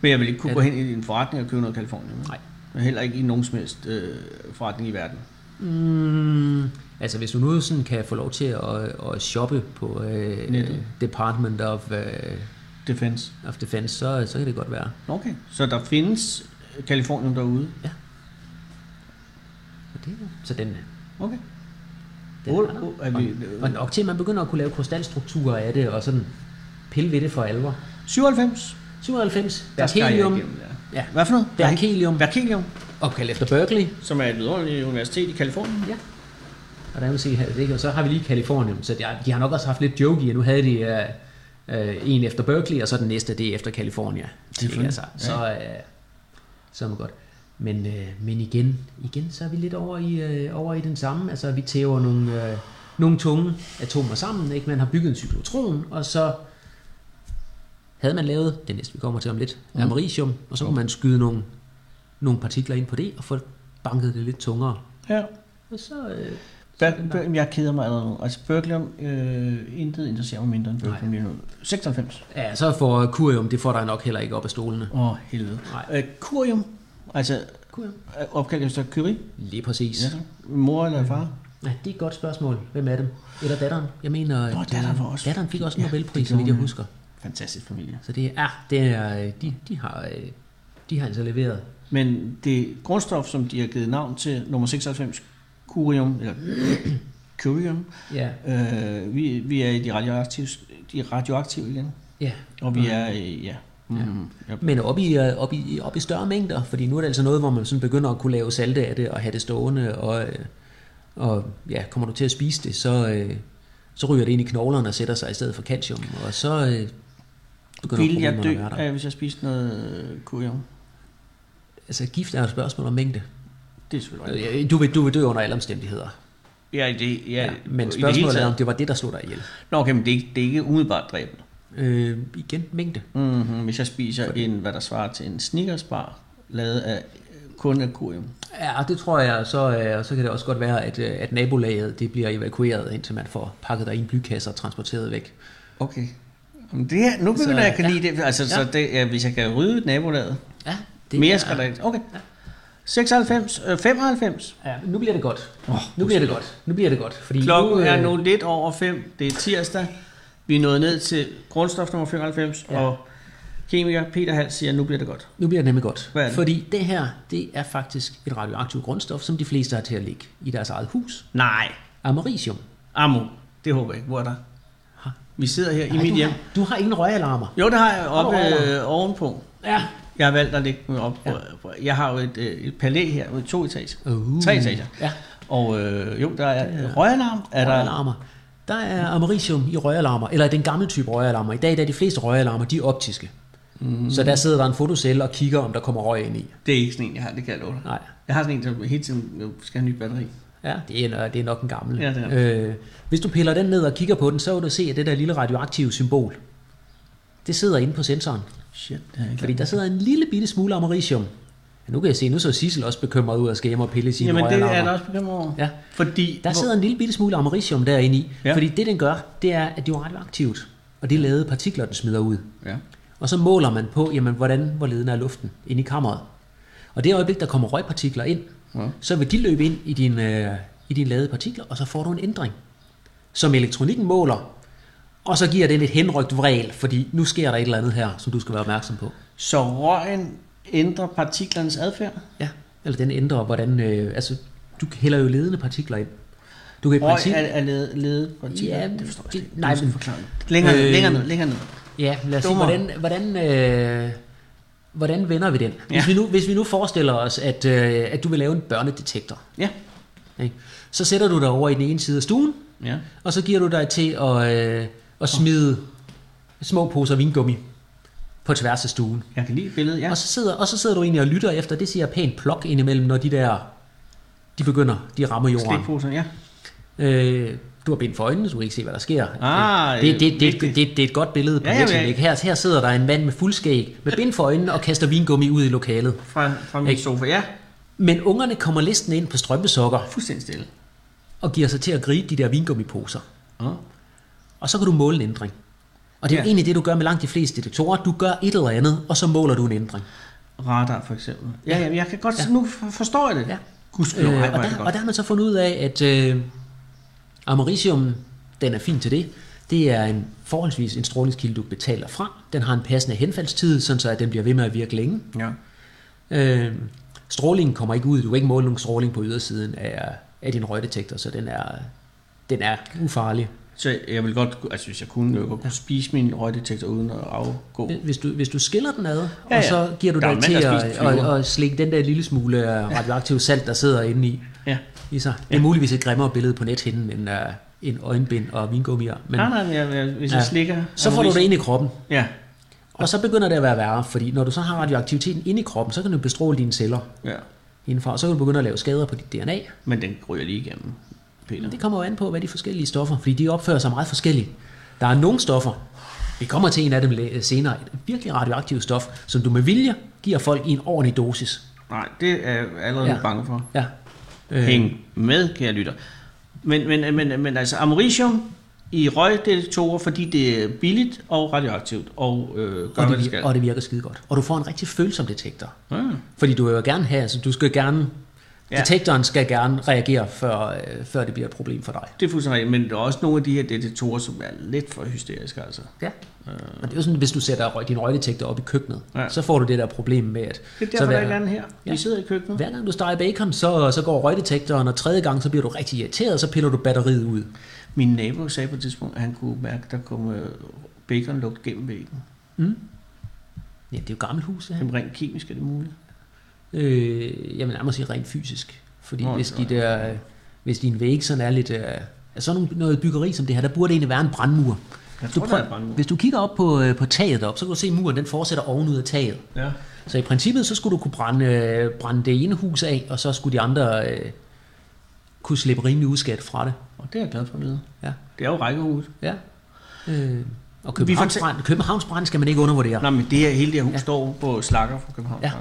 [0.00, 2.24] Men jeg vil ikke kunne gå hen i en forretning og købe noget Kalifornien.
[2.28, 2.38] Nej.
[2.74, 4.16] Men Heller ikke i nogen som helst øh,
[4.52, 5.18] forretning i verden.
[5.58, 10.50] Mm, altså hvis du nu sådan kan få lov til at, at shoppe på øh,
[10.50, 10.82] Nettet.
[11.00, 12.06] Department of, øh,
[12.86, 13.32] Defense.
[13.48, 14.90] of Defense, så, så kan det godt være.
[15.08, 15.34] Okay.
[15.50, 16.50] Så der findes
[16.86, 17.68] Kalifornien derude.
[19.94, 20.76] Og det, så den,
[21.18, 21.38] Okay.
[22.52, 23.06] Hvor- er der.
[23.06, 25.88] er vi- og, og nok til, at man begynder at kunne lave krystalstrukturer af det,
[25.88, 26.26] og sådan
[26.90, 27.76] pille ved det for alvor.
[28.06, 28.76] 97.
[29.02, 30.56] 97, Der jeg Berkelium, igennem,
[30.92, 30.98] ja.
[30.98, 31.04] Ja.
[31.12, 31.46] Hvad for noget?
[31.56, 32.64] Berkelium, Berkelium,
[33.00, 33.86] opkaldt efter Berkeley.
[34.02, 35.84] som er et vidunderligt universitet i Kalifornien.
[35.88, 35.94] Ja.
[36.94, 37.74] Og der kan man se ikke?
[37.74, 40.00] og så har vi lige Kalifornien, så de har, de har nok også haft lidt
[40.00, 41.04] joke i, at nu havde de
[41.68, 44.28] uh, uh, en efter Berkeley, og så den næste, det er efter California.
[44.58, 44.88] Selvfølgelig.
[44.90, 45.00] Ikke?
[45.16, 45.80] Altså, så, uh,
[46.72, 47.10] så er man godt.
[47.58, 50.96] Men, uh, men igen, igen, så er vi lidt over i, uh, over i den
[50.96, 51.30] samme.
[51.30, 52.58] Altså, vi tæver nogle, uh,
[52.98, 54.52] nogle tunge atomer sammen.
[54.52, 54.66] Ikke?
[54.70, 56.34] Man har bygget en cyklotron, og så
[57.98, 59.80] havde man lavet, det næste vi kommer til om lidt, Mm.
[59.82, 61.42] americium, og så kunne man skyde nogle,
[62.20, 63.38] nogle partikler ind på det, og få
[63.82, 64.78] banket det lidt tungere.
[65.10, 65.22] Ja.
[65.70, 66.32] Og så, øh,
[66.82, 68.18] Ber- Ber- jeg keder mig allerede nu.
[68.22, 71.30] Altså Berkelium, øh, intet interesserer mig mindre end Berkelium lige nu.
[71.62, 72.24] 96.
[72.36, 74.88] Ja, så får Curium, det får dig nok heller ikke op af stolene.
[74.94, 75.58] Åh, oh, helvede.
[75.72, 75.98] Nej.
[75.98, 76.64] Øh, Curium,
[77.14, 77.40] altså
[77.78, 77.84] øh,
[78.32, 79.16] opkaldt efter Curie.
[79.38, 80.04] Lige præcis.
[80.04, 80.08] Ja.
[80.48, 81.30] Mor eller far?
[81.64, 82.58] Ja, det er et godt spørgsmål.
[82.72, 83.06] Hvem er dem?
[83.42, 83.84] Eller datteren?
[84.02, 86.54] Jeg mener, Nå, datteren øh, var også- datteren fik også en Ja, Nobelpris, vidt jeg
[86.56, 86.84] husker.
[87.22, 87.98] Fantastisk familie.
[88.02, 90.08] Så det er, det er øh, de, de, har,
[90.90, 91.60] de har altså leveret.
[91.90, 95.22] Men det grundstof, som de har givet navn til, nummer 96,
[95.68, 96.34] Curium, eller
[97.42, 97.84] Curium,
[98.14, 100.46] Ja, øh, vi, vi er i de radioaktive,
[100.92, 101.92] de radioaktive igen.
[102.20, 102.32] ja.
[102.62, 103.08] Og vi er
[103.42, 103.56] ja.
[103.88, 103.96] Mm,
[104.48, 104.54] ja.
[104.60, 107.22] Men op i, øh, op, i, op i større mængder, fordi nu er det altså
[107.22, 109.98] noget, hvor man sådan begynder at kunne lave salte af det, og have det stående,
[109.98, 110.34] og, øh,
[111.16, 113.36] og ja, kommer du til at spise det, så, øh,
[113.94, 116.86] så ryger det ind i knoglerne og sætter sig i stedet for calcium, og så
[117.82, 120.62] begynder Vil jeg dø, af, hvis jeg spiste noget Curium?
[121.88, 123.22] Altså gift er et spørgsmål om mængde.
[123.90, 126.08] det er selvfølgelig Du vil, du vil dø under alle omstændigheder.
[126.72, 129.42] Ja, det, ja, Ja, men spørgsmålet er, om det var det, der slog dig ihjel.
[129.70, 131.42] Nå, okay, men det er, ikke- det er ikke umiddelbart dræbende.
[131.76, 133.00] Øh, igen, mængde.
[133.12, 133.64] Mm-hmm.
[133.64, 137.92] Hvis jeg spiser en, hvad der svarer til en Snickersbar, lavet af øh, kun af
[137.92, 138.24] kurium.
[138.60, 141.32] Ja, det tror jeg, så, øh, så kan det også godt være, at, øh, at
[141.32, 145.34] nabolaget det bliver evakueret, indtil man får pakket der i en blykasse og transporteret væk.
[145.80, 146.06] Okay.
[146.72, 147.90] Men det her, nu begynder Så, jeg kan ja.
[147.90, 148.22] lide det.
[148.24, 148.48] Altså, ja.
[148.48, 150.76] så det, ja, hvis jeg kan rydde nabolaget, Ja,
[151.10, 151.84] det mere skal der ikke.
[151.84, 152.00] Okay.
[152.84, 154.56] 96, øh, 95.
[154.64, 155.50] Ja, nu bliver det godt.
[155.68, 156.58] Oh, nu bliver det godt.
[156.66, 157.14] Nu bliver det godt.
[157.14, 159.12] Fordi Klokken nu, er øh, nu lidt over 5.
[159.18, 159.86] Det er tirsdag.
[160.48, 162.80] Vi er nået ned til grundstof nummer 95, ja.
[162.80, 162.98] Og
[163.70, 165.28] kemiker Peter Hals siger, at nu bliver det godt.
[165.38, 166.10] Nu bliver det nemlig godt.
[166.12, 166.32] Hvad det?
[166.32, 170.02] Fordi det her, det er faktisk et radioaktivt grundstof, som de fleste har til at
[170.02, 171.24] ligge i deres eget hus.
[171.32, 171.72] Nej.
[172.04, 172.56] Americium.
[172.94, 173.20] Amo.
[173.64, 174.08] Det håber jeg ikke.
[174.08, 174.34] Hvor er der?
[174.96, 175.10] Ha.
[175.36, 176.30] Vi sidder her i Nej, mit du hjem.
[176.30, 177.54] Har, du har ingen røgalarmer.
[177.58, 179.42] Jo, det har jeg oppe Har øh, ovenpå.
[179.64, 179.82] Ja.
[180.18, 181.18] Jeg har valgt at lægge dem op.
[181.26, 181.32] Ja.
[181.82, 183.96] Jeg har jo et, øh, et palæ her med to etager.
[184.06, 184.42] Uh.
[184.42, 184.84] Tre etager.
[185.00, 185.10] Ja.
[185.48, 187.42] Og øh, jo, der er røgalarm.
[187.52, 188.12] Er Røgalarmer.
[188.12, 188.37] Der
[188.74, 191.52] er americium i røgalarmer, eller den gamle type røgalarmer.
[191.52, 193.30] I dag der er de fleste røgalarmer, de er optiske.
[193.80, 194.10] Mm.
[194.10, 196.44] Så der sidder der en fotocelle og kigger, om der kommer røg ind i.
[196.66, 197.80] det er ikke sådan en, jeg har, det kan jeg love dig.
[197.84, 197.98] Nej.
[198.28, 200.26] Jeg har sådan en, som hele tiden øh, skal have nyt batteri.
[200.64, 202.00] Ja, det er, det er nok en gammel.
[202.00, 202.74] Ja, det er øh,
[203.08, 205.06] hvis du piller den ned og kigger på den, så vil du se, at det
[205.06, 206.36] der lille radioaktive symbol,
[207.46, 208.40] det sidder inde på sensoren.
[208.72, 211.24] Shit, det jeg ikke Fordi der sidder en lille bitte smule americium.
[211.88, 214.12] Nu kan jeg se, nu så Sissel også bekymret ud af skal hjem og pille
[214.12, 215.52] sine Jamen, det er der også bekymret over.
[215.58, 215.68] Ja.
[215.92, 218.30] Fordi, Der sidder en lille bitte smule americium derinde i.
[218.44, 218.54] Ja.
[218.54, 220.68] Fordi det, den gør, det er, at det er radioaktivt.
[221.00, 222.36] Og det er lavede partikler, den smider ud.
[222.66, 222.74] Ja.
[223.20, 226.18] Og så måler man på, jamen, hvordan, hvor ledende er luften inde i kammeret.
[226.94, 228.40] Og det øjeblik, der kommer røgpartikler ind,
[228.74, 228.80] Ja.
[229.00, 230.56] så vil de løbe ind i dine, øh,
[230.88, 232.52] i dine lavede partikler, og så får du en ændring,
[233.32, 234.50] som elektronikken måler.
[235.24, 238.08] Og så giver den et henrygt vræl, fordi nu sker der et eller andet her,
[238.18, 239.12] som du skal være opmærksom på.
[239.36, 240.32] Så røgen
[240.72, 242.12] ændrer partiklernes adfærd?
[242.40, 242.48] Ja,
[242.84, 243.80] eller den ændrer, hvordan...
[243.80, 244.36] Øh, altså,
[244.80, 246.06] du hælder jo ledende partikler ind.
[246.82, 247.32] Du kan i princip...
[247.32, 248.78] er, er ledet, ledet partikler?
[248.78, 249.48] Ja, det forstår jeg ikke.
[249.56, 249.94] nej, men-.
[250.48, 251.56] Længere ned, Øh, længere ned, længere ned.
[251.98, 252.66] Ja, lad os Dummere.
[252.66, 254.10] hvordan, hvordan, øh,
[254.92, 255.72] hvordan vender vi den?
[255.88, 256.06] Hvis, Ja.
[256.06, 259.38] vi nu, hvis vi nu forestiller os, at, øh, at du vil lave en børnedetektor,
[259.58, 259.68] Ja.
[260.40, 260.54] ikke?
[260.90, 262.54] så sætter du dig over i den ene side af stuen,
[262.84, 262.96] Ja.
[263.24, 264.86] og så giver du dig til at, øh,
[265.20, 265.76] at smide
[266.62, 267.56] små poser vingummi
[268.48, 269.22] på tværs af stuen.
[269.36, 270.10] Jeg kan lide billedet, ja.
[270.10, 272.66] Og, så sidder, og så sidder du egentlig og lytter efter, det siger pænt plok
[272.66, 273.58] indimellem, når de der,
[274.58, 275.68] de begynder, de rammer jorden.
[275.70, 276.24] Slikposer, ja.
[276.98, 277.56] Øh,
[277.86, 279.26] du har bind for øjnene, så du kan ikke se, hvad der sker.
[279.40, 280.76] Ah, det, det, det, det, vigtigt.
[280.76, 282.00] det, det er et godt billede på Ja, ja.
[282.00, 282.20] ikke?
[282.20, 285.50] Her, her sidder der en mand med fuldskæg, med bind for øjnene og kaster vingummi
[285.50, 286.14] ud i lokalet.
[286.24, 287.02] Fra, fra min Ikke?
[287.02, 287.42] sofa, ja.
[287.98, 290.64] Men ungerne kommer listen ind på strømpesokker Fuldstændig stille.
[291.40, 293.20] og giver sig til at gribe de der vingummiposer.
[293.60, 293.66] Ja.
[294.60, 295.52] Og så kan du måle en ændring.
[296.20, 296.46] Og det er jo Ja.
[296.46, 298.02] egentlig det, du gør med langt de fleste detektorer.
[298.02, 300.04] Du gør et eller andet, og så måler du en ændring.
[300.66, 301.48] Radar for eksempel.
[301.66, 302.52] Ja, ja, jeg kan godt, Ja.
[302.52, 303.48] nu for- forstår jeg det.
[303.48, 303.56] Ja.
[303.92, 304.80] Gudskelov, Øh, og, er der, godt.
[304.86, 306.36] og der har man så fundet ud af, at øh,
[307.46, 308.14] americium,
[308.60, 309.28] den er fin til det.
[309.70, 312.32] Det er en forholdsvis en strålingskilde, du betaler fra.
[312.52, 315.20] Den har en passende henfaldstid, sådan så at den bliver ved med at virke længe.
[315.38, 315.48] Ja.
[316.30, 316.72] Øh,
[317.28, 318.22] strålingen kommer ikke ud.
[318.22, 320.08] Du kan ikke måle nogen stråling på ydersiden af,
[320.42, 321.62] af din røgdetektor, så den er,
[322.50, 323.48] den er ufarlig.
[323.80, 327.10] Så jeg vil godt, altså hvis jeg kunne, jeg godt kunne spise min røgdetektor uden
[327.10, 327.90] at afgå.
[328.04, 329.58] Hvis du, hvis du skiller den ad, Ja, ja, ja.
[329.58, 332.86] og så giver du er dig til at, at, at slikke den der lille smule
[332.98, 334.78] radioaktiv salt, der sidder inde i, Ja.
[335.10, 335.34] i sig.
[335.50, 337.34] Det er muligvis et grimmere billede på nethinden end uh,
[337.82, 339.14] en øjenbind og vingummier.
[339.28, 340.44] Men Nej, nej, men jeg, hvis jeg Ja.
[340.44, 340.76] slikker...
[340.94, 342.24] så får du det ind i kroppen, Ja,
[342.94, 345.64] og så begynder det at være værre, fordi når du så har radioaktiviteten inde i
[345.64, 347.34] kroppen, så kan du bestråle dine celler ja.
[347.86, 349.58] indenfor, og så kan du begynde at lave skader på dit DNA.
[349.84, 350.92] Men den ryger lige igennem,
[351.48, 351.70] Peter.
[351.70, 354.48] Det kommer jo an på, hvad de forskellige stoffer, fordi de opfører sig meget forskelligt.
[355.00, 355.72] Der er nogle stoffer,
[356.40, 359.94] vi kommer til en af dem senere, et virkelig radioaktivt stof, som du med vilje
[360.22, 361.62] giver folk i en ordentlig dosis.
[361.90, 363.16] Nej, det er jeg allerede Ja.
[363.22, 363.64] bange for.
[363.74, 363.84] Ja.
[364.50, 365.92] Øh, Hæng med, kære lytter.
[366.62, 368.42] Men, men, men, men altså americium
[368.92, 373.18] i røgdetektorer, fordi det er billigt og radioaktivt, og øh, gør, og, hvad det det
[373.18, 373.42] virker, skal.
[373.44, 374.20] og det virker skide godt.
[374.28, 375.72] Og du får en rigtig følsom detektor.
[375.90, 375.96] Ja.
[376.38, 378.06] Fordi du vil jo gerne have, altså du skal gerne,
[378.70, 378.76] Ja.
[378.76, 378.82] ja.
[378.82, 382.02] detektoren skal gerne reagere, før, øh, før det bliver et problem for dig.
[382.20, 384.50] Det er fuldstændig rigtigt, men der er også nogle af de her detektorer, som er
[384.60, 385.82] lidt for hysteriske, altså.
[386.02, 386.10] Ja.
[386.82, 389.20] Og det er jo sådan, hvis du sætter din røgdetektor op i køkkenet, Ja.
[389.20, 389.28] ja.
[389.28, 391.22] så får du det der problem med, at Det er så derfor, der hver, er
[391.22, 391.62] ikke andet her.
[391.86, 391.90] Ja.
[391.90, 392.56] Vi sidder i køkkenet.
[392.56, 395.68] hver gang du steger bacon, så, så går røgdetektoren, og tredje gang, så bliver du
[395.68, 397.42] rigtig irriteret, og så piller du batteriet ud.
[397.94, 400.46] Min nabo sagde på et tidspunkt, at han kunne mærke, at der kom øh,
[401.06, 402.22] baconlugt gennem væggen.
[403.92, 404.76] Ja, det er jo gammelt hus, her.
[404.76, 405.92] Jamen rent kemisk er det muligt.
[406.72, 408.82] Øh, jamen, jeg må sige rent fysisk.
[409.00, 409.68] Fordi Nå, hvis, nej.
[409.68, 410.10] de der,
[410.62, 411.70] hvis din væg sådan er lidt...
[411.70, 411.82] Øh,
[412.38, 414.78] sådan noget byggeri som det her, der burde egentlig være en brandmur.
[415.22, 415.94] Jeg Du tror, der prøv, brandmur.
[415.94, 418.16] hvis du kigger op på, øh, på taget op, så kan du se, at muren
[418.16, 419.36] den fortsætter ovenud af taget.
[419.56, 419.70] Ja.
[420.06, 423.18] Så i princippet, så skulle du kunne brænde, øh, brænde det ene hus af, og
[423.20, 424.30] så skulle de andre øh,
[425.42, 426.72] kunne slippe rimelig udskat fra det.
[426.98, 427.80] Og det er jeg glad for at vide.
[428.02, 428.12] Ja.
[428.38, 429.10] Det er jo rækkehuset.
[429.22, 429.32] Ja.
[430.08, 430.40] Øh,
[430.84, 433.02] og Vi Københavns fortæ- brand, Københavns brand skal man ikke undervurdere.
[433.02, 433.98] Nå, men det her, hele det her hus Ja.
[433.98, 435.42] står på slakker fra København.
[435.42, 435.52] Ja.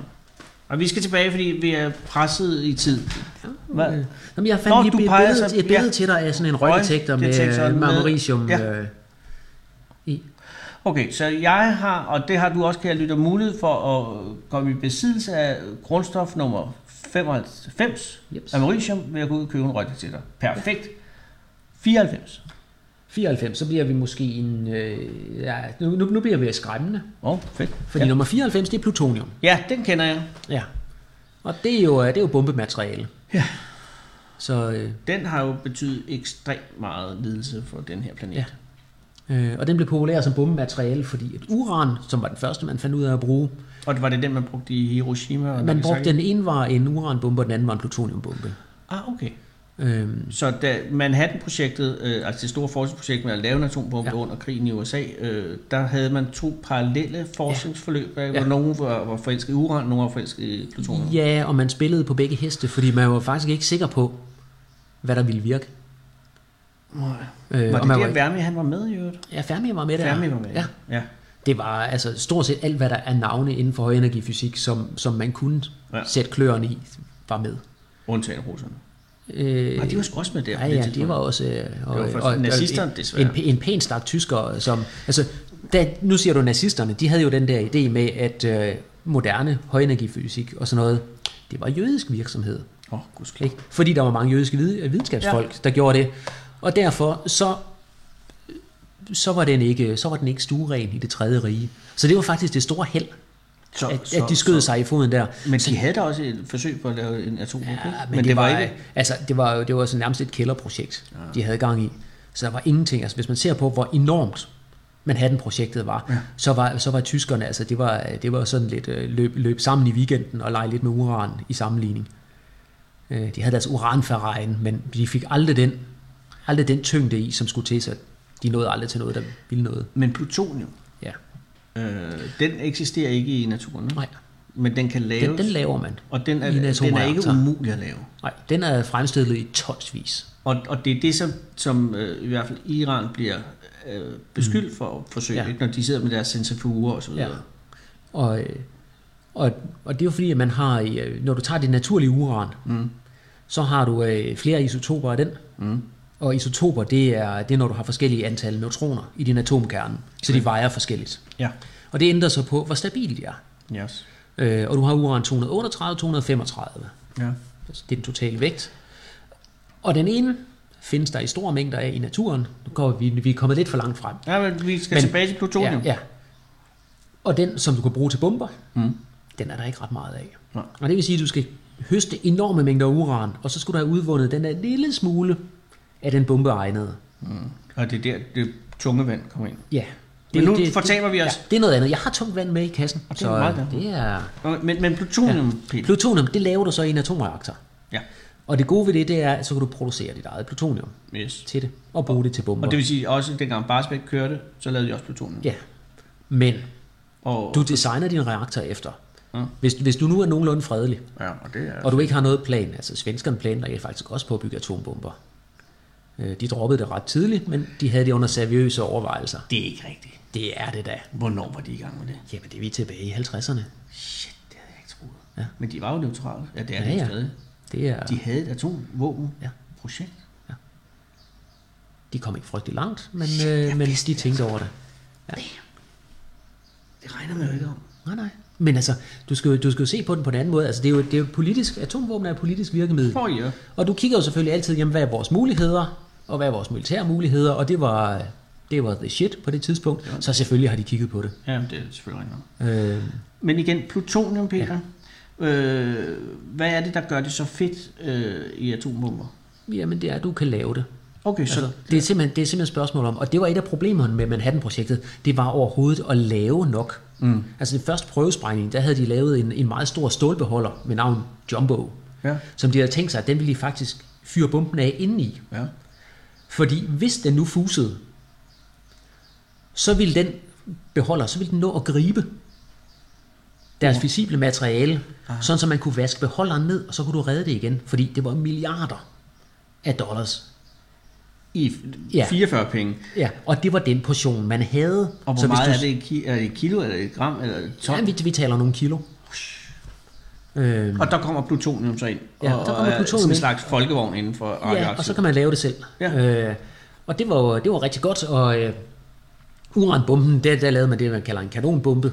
[0.69, 2.99] Og vi skal tilbage, fordi vi er presset i tid.
[3.67, 3.93] Hvad?
[3.93, 4.05] Øh,
[4.37, 5.91] Jamen, jeg fandt Nå, lige du peger billede, så- et billede ja.
[5.91, 8.71] til dig af sådan en røgdetektor med, Røgdetektor med americium ja.
[8.71, 8.87] øh,
[10.05, 10.21] i.
[10.85, 14.71] Okay, så jeg har, og det har du også, kære lytter, mulighed for at komme
[14.71, 18.53] i besiddelse af grundstof nummer 95, Jeps.
[18.53, 20.19] americium, ved at gå ud og købe en røgdetektor.
[20.39, 20.87] Perfekt.
[21.81, 22.43] 94.
[23.07, 24.67] 94, så bliver vi måske en...
[24.67, 24.99] Øh,
[25.39, 27.01] ja, nu, nu, bliver vi skræmmende.
[27.23, 27.69] Åh, oh, fedt.
[27.87, 28.09] Fordi ja.
[28.09, 29.27] nummer 94, det er plutonium.
[29.43, 30.21] ja, den kender jeg.
[30.49, 30.61] Ja.
[31.43, 33.07] Og det er jo, øh, det er jo bombemateriale.
[33.33, 33.43] Ja.
[34.37, 38.45] Så, øh, Den har jo betydet ekstremt meget lidelse for den her planet.
[39.29, 39.35] Ja.
[39.35, 42.77] øh, og den blev populær som bombemateriale, fordi et uran, som var den første, man
[42.77, 43.49] fandt ud af at bruge,
[43.85, 45.49] Og det var det den, man brugte i Hiroshima?
[45.49, 45.93] Og man Nagasaki?
[45.93, 48.53] brugte den ene var en uranbombe, og den anden var en plutoniumbombe.
[48.89, 49.29] Ah, okay.
[49.79, 54.15] Øhm, Så da Manhattan-projektet, øh, altså det store forskningsprojekt med at lave en atombombe Ja.
[54.15, 58.29] under krigen i USA, øh, der havde man to parallelle forskningsforløb, ja.
[58.31, 58.45] hvor Ja.
[58.47, 61.07] nogen var, var forelsket i uran, nogen var forelsket i plutonium.
[61.07, 64.11] ja, og man spillede på begge heste, fordi man var faktisk ikke sikker på,
[65.01, 65.67] hvad der ville virke.
[66.93, 67.07] Nej.
[67.51, 69.17] Øh, Var det der ikke- Vermi, han var med i øvrigt?
[69.31, 70.03] Ja, Fermi var med der.
[70.13, 70.49] Fermi var med.
[70.53, 70.63] Ja.
[70.89, 71.01] ja.
[71.45, 75.13] Det var altså stort set alt, hvad der er navne inden for højenergifysik, som, som
[75.13, 75.61] man kunne.
[75.93, 76.01] Ja.
[76.05, 76.77] sætte kløerne i,
[77.29, 77.55] var med.
[78.07, 78.73] Undtagen russerne.
[79.33, 80.51] Øh, Nej, de var sgu også med der.
[80.51, 81.09] Ja, ja, det tidspunkt.
[81.09, 81.43] var også...
[81.43, 83.29] øh, Og, Det var for nazisterne, en, desværre.
[83.37, 84.83] en, en pæn stak tyskere, som...
[85.07, 85.25] Altså,
[85.73, 89.59] da, nu siger du nazisterne, de havde jo den der idé med, at øh, moderne
[89.67, 91.01] højenergifysik og sådan noget,
[91.51, 92.59] det var jødisk virksomhed.
[92.91, 93.25] Åh, oh.
[93.41, 93.55] Ikke?
[93.69, 95.57] Fordi der var mange jødiske vid- videnskabsfolk, ja.
[95.63, 96.07] der gjorde det.
[96.61, 97.55] Og derfor så,
[99.13, 101.69] så, var den ikke, så var den ikke stueren i det tredje rige.
[101.95, 103.05] Så det var faktisk det store held,
[103.77, 105.25] Så, at, at de skød sig i foden der.
[105.47, 108.17] Men de havde da også et forsøg på at lave en atombombe, Ja, men, men
[108.17, 108.73] det, det var, ikke...
[108.95, 111.17] Altså, det var jo det var sådan nærmest et kælderprojekt, ja.
[111.33, 111.91] de havde gang i.
[112.33, 113.01] Så der var ingenting.
[113.01, 114.49] Altså, hvis man ser på, hvor enormt
[115.05, 116.17] Manhattan-projektet var, ja.
[116.37, 119.59] så, var, så var tyskerne, altså det var, det var sådan lidt øh, løb, løb
[119.59, 122.09] sammen i weekenden og lege lidt med uran i sammenligning.
[123.09, 125.71] Øh, De havde deres uranferrejen, men de fik aldrig den,
[126.47, 127.95] aldrig den tyngde i, som skulle til, så
[128.43, 129.85] de nåede aldrig til noget, der ville noget.
[129.93, 130.69] Men plutonium,
[131.03, 131.11] Ja.
[131.77, 134.07] Øh, den eksisterer ikke i naturen, Nej,
[134.55, 135.27] men den kan laves.
[135.29, 135.99] den, den laver man.
[136.09, 137.97] Og den er, den er ikke umulig at lave.
[138.23, 140.27] Nej, den er fremstillet i tonsvis.
[140.43, 143.37] Og, og det er det, som, som øh, i hvert fald Iran bliver
[143.93, 144.01] øh,
[144.33, 145.47] beskyldt for at forsøge, Ja.
[145.47, 145.59] ikke?
[145.59, 147.29] når de sidder med deres centrifuger og så videre.
[147.29, 147.35] Ja.
[148.13, 148.55] Og, øh,
[149.35, 149.51] og,
[149.85, 152.47] og det er jo fordi, at man har, øh, når du tager det naturlige uran,
[152.65, 152.89] mm.
[153.47, 155.29] så har du øh, flere isotoper af den.
[155.57, 155.81] Mm.
[156.19, 159.97] Og isotoper, det er, det er, når du har forskellige antal neutroner i din atomkerne,
[160.23, 161.21] så de vejer forskelligt.
[161.39, 161.49] Ja.
[161.91, 163.33] Og det ændrer sig på, hvor stabile de er.
[163.75, 164.05] Yes.
[164.37, 166.85] Øh, og du har uran 238 235.
[167.19, 167.23] Ja.
[167.67, 168.71] Altså, det er den totale vægt.
[169.83, 170.35] Og den ene
[170.81, 172.41] findes der i store mængder af i naturen.
[172.41, 174.15] Nu går vi, vi er kommet lidt for langt frem.
[174.27, 175.81] ja, men vi skal Men- men, tilbage til plutonium.
[175.81, 175.95] Ja, ja.
[177.23, 178.97] Og den, som du kan bruge til bomber, mm.
[179.39, 180.35] den er der ikke ret meget af.
[180.53, 180.63] Nej.
[180.79, 181.45] Og det vil sige, at du skal
[181.89, 185.37] høste enorme mængder uran, og så skulle du have udvundet den der lille smule
[186.01, 186.95] af den bombe egnede.
[187.75, 189.57] Og det er der, det tunge vand kommer ind.
[189.71, 189.83] Ja.
[190.33, 191.25] Men nu fortaber vi os.
[191.37, 191.89] Ja, det er noget andet.
[191.89, 193.01] Jeg har tungt vand med i kassen.
[193.09, 193.71] Og det er meget godt.
[193.71, 194.21] det er...
[194.63, 195.81] Men, men plutonium, ja.
[195.81, 197.53] Plutonium, det laver du så i en atomreaktor.
[197.91, 197.99] ja.
[198.47, 200.87] Og det gode ved det, det er, at så kan du producere dit eget plutonium
[201.15, 201.43] Yes.
[201.47, 202.67] til det, og bruge det til bomber.
[202.67, 205.41] Og det vil sige, også dengang Barsbæk kørte, så lavede de også plutonium.
[205.43, 205.53] Ja.
[206.29, 206.53] Men
[207.21, 208.91] Og, du designer din reaktor efter.
[209.33, 209.39] Ja.
[209.59, 211.81] Hvis, hvis du nu er nogenlunde fredelig, ja, og det er...
[211.83, 212.71] Og du ikke har noget plan.
[212.73, 215.11] Altså svenskerne planlagde faktisk også på at bygge atombomber.
[216.19, 219.39] Øh, De droppede det ret tidligt, men de havde det under seriøse overvejelser.
[219.49, 220.13] Det er ikke rigtigt.
[220.33, 220.99] Det er det da.
[221.11, 222.15] Hvornår var de i gang med det?
[222.33, 223.59] Jamen, det er vi tilbage i 50'erne.
[223.91, 225.11] Shit, det havde jeg ikke troet.
[225.37, 225.45] Ja.
[225.59, 226.43] Men de var jo neutrale.
[226.55, 227.05] Ja, det er Ja, det ja.
[227.05, 227.29] stadig.
[227.71, 229.49] Det er, De havde et atomvåben Ja.
[229.81, 230.11] projekt.
[232.13, 234.67] de kom ikke frygtelig langt, men, øh, men de tænkte over det.
[237.03, 237.79] Det regner man jo ikke om.
[238.05, 238.29] Nej, nej.
[238.57, 238.93] Men altså,
[239.29, 240.65] du skal, jo- du skal jo se på den på en anden måde.
[240.67, 243.13] Altså, det er jo, det er jo politisk, atomvåben er et politisk virkemiddel.
[243.13, 243.51] For ja.
[243.75, 246.71] Og du kigger jo selvfølgelig altid, jamen, hvad er vores muligheder, og hvad er vores
[246.71, 248.21] militære muligheder, og det var,
[248.71, 250.17] det var the shit på det tidspunkt.
[250.19, 251.31] Så selvfølgelig har de kigget på det.
[251.47, 252.27] Ja, det er selvfølgelig
[252.61, 252.85] rigtigt.
[252.95, 253.03] Øh,
[253.41, 254.79] Men igen, plutonium, Peter.
[255.39, 255.45] Ja.
[255.45, 256.17] Øh,
[256.55, 259.25] hvad er det, der gør det så fedt øh, i atombomber?
[259.73, 260.83] jamen, det er, at du kan lave det.
[261.25, 261.59] Okay, så...
[261.61, 263.63] Altså, det, er simpelthen, det er simpelthen et spørgsmål om, og det var et af
[263.63, 267.01] problemerne med Manhattan-projektet, det var overhovedet at lave nok.
[267.19, 267.43] Mm.
[267.59, 271.23] Altså den første prøvesprængning, der havde de lavet en, en meget stor stålbeholder med navn
[271.51, 271.91] Jumbo,
[272.23, 272.35] Ja.
[272.55, 275.41] som de havde tænkt sig, at den ville de faktisk fyre bomben af indeni.
[275.51, 275.57] Ja.
[276.57, 277.97] Fordi hvis den nu fusede,
[279.73, 280.27] så ville den
[280.93, 282.25] beholder, så ville den nå at gribe
[283.81, 285.03] deres fissible materiale,
[285.41, 288.11] sådan så man kunne vaske beholderen ned, og så kunne du redde det igen, fordi
[288.15, 289.07] det var milliarder
[289.85, 290.43] af dollars.
[291.53, 291.75] I
[292.13, 292.27] Ja.
[292.29, 292.95] 44 penge.
[293.15, 295.11] Ja, og det var den portion, man havde.
[295.25, 297.41] Og hvor så meget du, er det i er det i kilo, eller i gram,
[297.41, 297.95] eller i ton?
[297.95, 298.97] Ja, vi, vi taler nogle kilo.
[300.57, 303.25] Øhm, Og der kommer plutonium så ind, Ja, og, der kommer og er plutonium sådan
[303.25, 303.37] en ind.
[303.37, 305.75] slags folkevogn inden for ja, og så kan man lave det selv.
[305.99, 306.13] Ja.
[306.49, 306.55] Øh,
[307.07, 308.73] og det var, det var rigtig godt, og øh,
[309.75, 312.11] uranbomben, der, der lavede man det, man kalder en kanonbombe,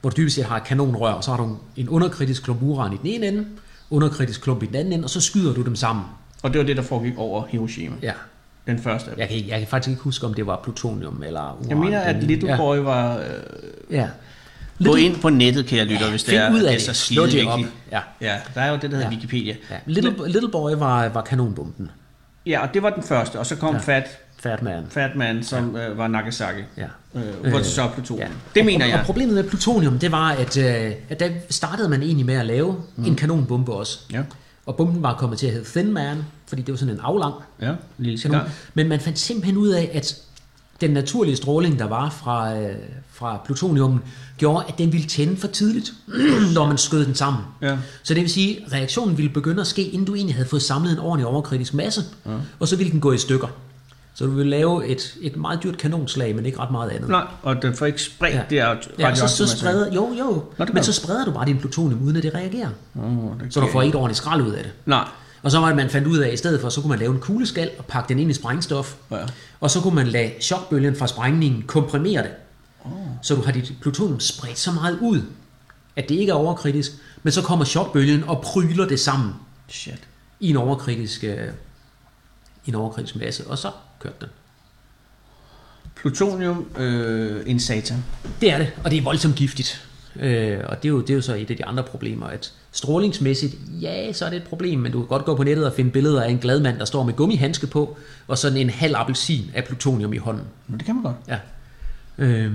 [0.00, 2.92] hvor du dybest set har et kanonrør, og så har du en underkritisk klump uran
[2.92, 3.46] i den ene ende,
[3.90, 6.04] underkritisk klump i den anden ende, og så skyder du dem sammen.
[6.42, 7.94] Og det var det, der foregik over Hiroshima.
[8.02, 8.12] Ja.
[8.66, 9.20] Den første af dem.
[9.20, 11.68] Jeg kan, jeg kan faktisk ikke huske, om det var plutonium eller uran.
[11.68, 13.16] Jeg mener, at Little ja, Boy var...
[13.18, 13.24] Øh,
[13.90, 14.08] Ja.
[14.84, 16.96] Gå Little- ind på nettet, kære lytter, hvis det er, ud af det det.
[16.96, 17.60] så op.
[17.92, 18.00] Ja.
[18.20, 19.08] Ja, der er jo det, der hedder Ja.
[19.14, 19.54] Wikipedia.
[19.70, 19.76] Ja.
[19.86, 21.90] Little, Little Boy var, var kanonbomben.
[22.46, 23.80] Ja, og det var den første, og så kom Ja.
[23.80, 24.04] Fat,
[24.38, 24.84] Fat man.
[24.90, 26.60] Fat Man, som øh, var Nagasaki.
[26.76, 26.86] Ja.
[27.14, 28.28] Øh, hvor det så plutonium.
[28.28, 28.34] Ja.
[28.54, 28.98] Det mener og, jeg.
[28.98, 32.46] Og problemet med plutonium, det var, at, øh, at der startede man egentlig med at
[32.46, 33.04] lave mm.
[33.04, 33.98] en kanonbombe også.
[34.12, 34.22] Ja,
[34.66, 36.16] Og bomben var kommet til at hedde Thin Man,
[36.46, 38.40] fordi det var sådan en aflang ja, lille kanon.
[38.74, 40.16] Men man fandt simpelthen ud af, at
[40.80, 42.74] den naturlige stråling, der var fra, øh,
[43.12, 44.00] fra plutonium,
[44.38, 45.92] gjorde, at den ville tænde for tidligt,
[46.54, 47.42] når man skød den sammen.
[47.62, 47.76] Ja.
[48.02, 50.62] Så det vil sige, at reaktionen ville begynde at ske, inden du egentlig havde fået
[50.62, 52.30] samlet en ordentlig overkritisk masse, ja.
[52.60, 53.48] og så ville den gå i stykker.
[54.14, 57.08] Så du ville lave et, et meget dyrt kanonslag, men ikke ret meget andet.
[57.10, 58.42] Nej, og den får ikke spredt Ja.
[58.50, 61.58] det er Ja, så, så spreder, jo, jo, gør men så spreder du bare din
[61.58, 62.68] plutonium, uden at det reagerer.
[62.98, 64.72] Oh, det Så du får ikke et ordentligt skrald ud af det.
[64.86, 65.08] Nej,
[65.42, 66.98] Og så var det, man fandt ud af, at i stedet for, så kunne man
[66.98, 68.94] lave en kugleskal og pakke den ind i sprængstof.
[69.10, 69.16] Ja.
[69.60, 72.30] Og så kunne man lade chokbølgen fra sprængningen komprimere det.
[72.84, 72.92] Oh.
[73.22, 75.22] Så du har dit plutonium spredt så meget ud,
[75.96, 79.32] at det ikke er overkritisk, men så kommer chokbølgen og pryler det sammen
[79.68, 80.08] shit.
[80.40, 81.48] i en overkritisk, øh,
[82.66, 84.28] en overkritisk masse, og så kørte den.
[85.94, 88.04] Plutonium, øh, en satan.
[88.40, 89.86] Det er det, og det er voldsomt giftigt.
[90.16, 92.52] Øh, og det er, jo, det er jo så et af de andre problemer, at
[92.72, 95.72] strålingsmæssigt, ja, så er det et problem, men du kan godt gå på nettet og
[95.72, 97.96] finde billeder af en glad mand, der står med gummihandske på,
[98.28, 100.44] og sådan en halv appelsin af plutonium i hånden.
[100.68, 101.16] Men det kan man godt.
[101.28, 101.38] Ja.
[102.18, 102.52] Øh,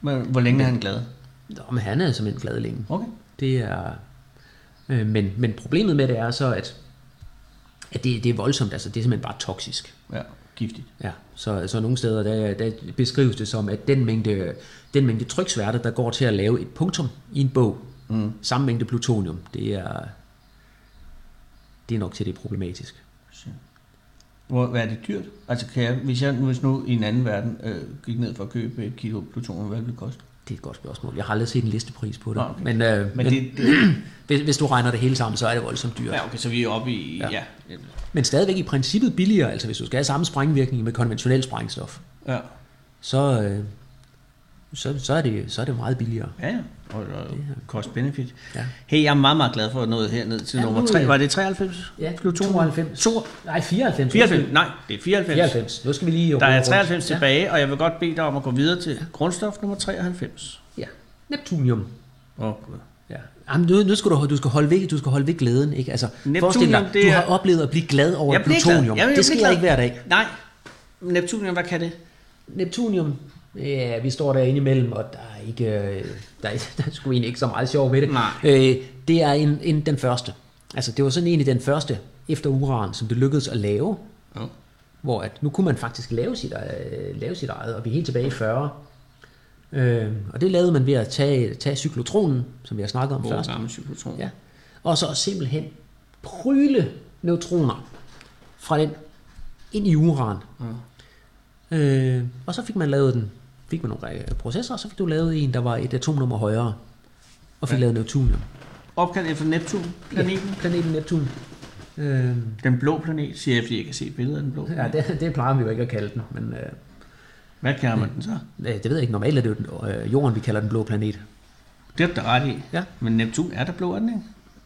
[0.00, 1.00] Men hvor længe er han glad?
[1.48, 2.86] nå, men han er simpelthen glad længe.
[2.88, 3.06] Okay.
[3.40, 3.90] Det er,
[4.88, 6.76] øh, men, men problemet med det er så, at,
[7.92, 9.94] at det, det er voldsomt, altså det er simpelthen bare toksisk.
[10.12, 10.20] Ja,
[10.56, 10.86] giftigt.
[11.02, 14.52] Ja, så, så nogle steder, der, der beskrives det som, at den mængde,
[14.94, 17.78] den mængde tryksværte, der går til at lave et punktum i en bog,
[18.08, 18.32] mm.
[18.42, 20.00] samme mængde plutonium, det er,
[21.88, 23.02] det er nok til det er problematisk.
[24.48, 25.24] Hvor, hvad er det dyrt?
[25.48, 28.44] Altså, kan jeg, hvis jeg hvis nu i en anden verden øh, gik ned for
[28.44, 30.20] at købe et kilo plutonium, hvad ville det koste?
[30.48, 31.14] Det er et godt spørgsmål.
[31.16, 32.42] Jeg har aldrig set en listepris på det.
[32.42, 32.62] Okay.
[32.62, 33.94] Men, øh, Men men, det, det,
[34.26, 36.12] hvis, hvis du regner det hele sammen, så er det voldsomt dyrt.
[36.12, 37.18] ja, okay, så vi er oppe i.
[37.18, 37.30] Ja.
[37.30, 37.42] ja.
[38.12, 41.98] Men stadigvæk i princippet billigere, altså hvis du skal have samme sprængvirkning med konventionel sprængstof,
[42.26, 42.38] Ja,
[43.00, 43.64] så, øh,
[44.74, 46.28] så, så, er, det, så er det meget billigere.
[46.42, 46.56] ja, ja.
[46.92, 48.34] Og, og cost benefit.
[48.54, 48.60] Ja.
[48.86, 51.08] Hey, jeg er meget, meget glad for at nå herned til Ja, nummer nu- 3.
[51.08, 51.92] Var det 93?
[51.98, 52.52] Ja, Plutonium?
[52.54, 53.00] 92.
[53.00, 53.10] To,
[53.44, 54.12] Nej, 94.
[54.12, 54.52] 94?
[54.52, 55.34] Nej, det er 94.
[55.52, 55.84] 94.
[55.84, 56.32] Nu skal vi lige...
[56.40, 56.66] Der er rundt.
[56.66, 59.76] 93 tilbage, og jeg vil godt bede dig om at gå videre til grundstof nummer
[59.76, 60.60] 93.
[60.78, 60.84] Ja.
[61.28, 61.86] Neptunium.
[62.38, 62.74] Åh, oh, gud.
[63.10, 63.16] Ja.
[63.52, 65.90] Jamen, nu, nu skal du, du skal holde ved, du skal holde ved glæden, ikke?
[65.90, 68.56] Altså, Neptunium, forestil dig, det du er- har oplevet at blive glad over Jeg glad.
[68.56, 68.96] plutonium.
[68.96, 69.50] Jamen, jeg det sker glad.
[69.50, 70.00] ikke hver dag.
[70.06, 70.24] Nej.
[71.00, 71.92] Neptunium, hvad kan det?
[72.48, 73.14] Neptunium,
[73.58, 76.04] ja, vi står derinde imellem, og der er ikke, øh,
[76.42, 78.10] der er, der er sgu egentlig ikke så meget sjov ved det.
[78.12, 78.30] Nej.
[78.44, 78.76] Øh,
[79.08, 80.32] det er en, en, den første.
[80.74, 83.96] Altså, det var sådan egentlig den første efter uran, som det lykkedes at lave,
[84.36, 84.40] Ja.
[85.02, 87.94] hvor at nu kunne man faktisk lave sit, øh, lave sit eget, og vi er
[87.94, 88.70] helt tilbage i 40.
[89.72, 93.20] Øh, og det lavede man ved at tage, tage cyklotronen, som vi har snakket om
[93.22, 93.50] Hvor først.
[93.50, 94.18] gammel cyklotron?
[94.18, 94.28] Ja.
[94.82, 95.64] Og så simpelthen
[96.22, 96.90] pryle
[97.22, 97.88] neutroner
[98.58, 98.90] fra den
[99.72, 100.36] ind i uran.
[100.58, 101.76] Mm.
[101.76, 103.30] Øh, og så fik man lavet den,
[103.70, 106.36] fik man nogle øh, processer, og så fik du lavet en, der var et atomnummer
[106.36, 106.74] højere,
[107.60, 107.80] og fik Ja.
[107.80, 108.40] lavet neutonium.
[108.96, 110.48] Opkaldt efter Neptun, planeten.
[110.48, 111.28] Ja, planeten Neptun.
[111.98, 114.68] Øh, Den blå planet, siger jeg, fordi jeg kan se billeder af den blå.
[114.76, 116.68] ja, det, det plejer vi jo ikke at kalde den, men øh,
[117.60, 118.38] Hvad kalder man den så?
[118.58, 119.12] øh, det ved jeg ikke.
[119.12, 121.20] Normalt er det jo den, øh, jorden, vi kalder den blå planet.
[121.98, 122.62] Det er da ret i.
[122.72, 122.84] Ja.
[123.00, 124.20] Men Neptun, er der blå, er den ikke?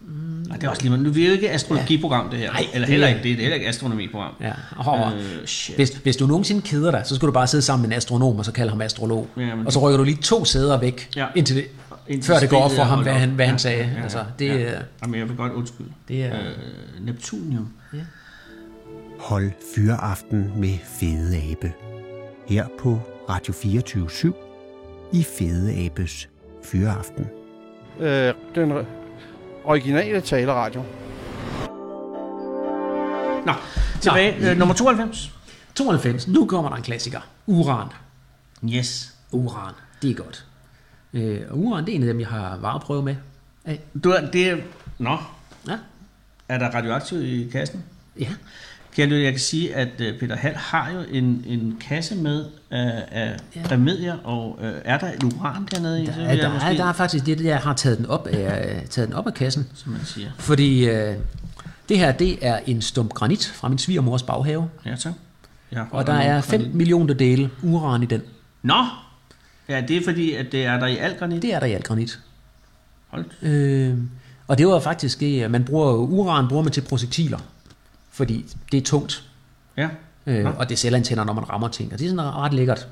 [0.06, 0.12] Mm.
[0.48, 1.02] Nej, det er også lige meget.
[1.02, 2.52] Nu er vi jo ikke astrologiprogram, det her.
[2.52, 3.24] Nej, Eller det heller er- ikke det.
[3.24, 4.32] Det er heller ikke astronomiprogram.
[4.40, 4.52] Ja.
[4.76, 5.76] Og, Øh, shit.
[5.76, 8.38] Hvis, hvis du nogensinde keder dig, så skal du bare sidde sammen med en astronom,
[8.38, 9.28] og så kalde ham astrolog.
[9.36, 11.26] Ja, men og så rykker du lige to sæder væk, Ja.
[11.36, 11.64] indtil det,
[12.08, 13.90] Indtil før det går op for er ham, hvad han, hvad han Ja, sagde.
[13.96, 14.70] ja, altså, ja, det, ja.
[14.70, 14.78] ja.
[15.02, 15.90] Jamen, jeg vil godt undskylde.
[16.08, 16.34] det er...
[16.36, 17.68] Øh, Neptunium.
[19.18, 21.72] Hold fyreaften med Fede Abe.
[22.48, 24.32] Her på Radio 24
[25.12, 26.28] i Fede Abes
[26.64, 27.26] Fyreaften.
[28.00, 28.72] øh, den
[29.64, 30.82] originale taleradio.
[33.46, 33.52] Nå,
[34.00, 34.50] tilbage.
[34.50, 35.32] Øh, nummer 92.
[35.74, 36.28] 92.
[36.28, 37.20] Nu kommer der en klassiker.
[37.46, 37.88] Uran.
[38.70, 39.14] Yes.
[39.32, 40.46] Uran, det er godt.
[41.12, 43.16] Øh, og uran, det er en af dem, jeg har vareprøve med.
[43.64, 43.80] Af.
[44.04, 44.56] Du er, det er,
[44.98, 45.18] nå,
[45.68, 45.78] Ja,
[46.48, 47.84] er der radioaktivt i kassen?
[48.20, 48.28] ja.
[48.96, 52.44] Kan du, jeg kan sige, at øh, Peter Hall har jo en, en kasse med
[52.70, 53.60] af, af Ja.
[53.60, 53.66] ja.
[53.70, 56.06] remedier, og øh, er der et uran dernede i?
[56.06, 58.26] Der, Så er, der, er, måske- der er faktisk det, jeg har taget den op
[58.26, 59.66] af, taget den op af kassen.
[59.74, 60.30] Som man siger.
[60.38, 61.14] Fordi øh,
[61.88, 64.68] det her, det er en stump granit fra min svigermors baghave.
[64.86, 65.12] Ja, tak.
[65.72, 68.22] Jeg Og der er 5 millioner dele uran i den.
[68.62, 68.84] Nå!
[69.68, 71.42] Ja, det er fordi, at det er der i al granit.
[71.42, 72.20] Det er der i alt granit.
[73.08, 73.24] Hold.
[73.42, 73.94] Øh,
[74.48, 77.38] og det var faktisk det, at man bruger uran bruger man til projektiler.
[78.12, 79.24] Fordi det er tungt.
[79.76, 79.88] Ja.
[80.26, 81.92] Øh, og det selvantænder, når man rammer ting.
[81.92, 82.88] Og det er sådan ret lækkert.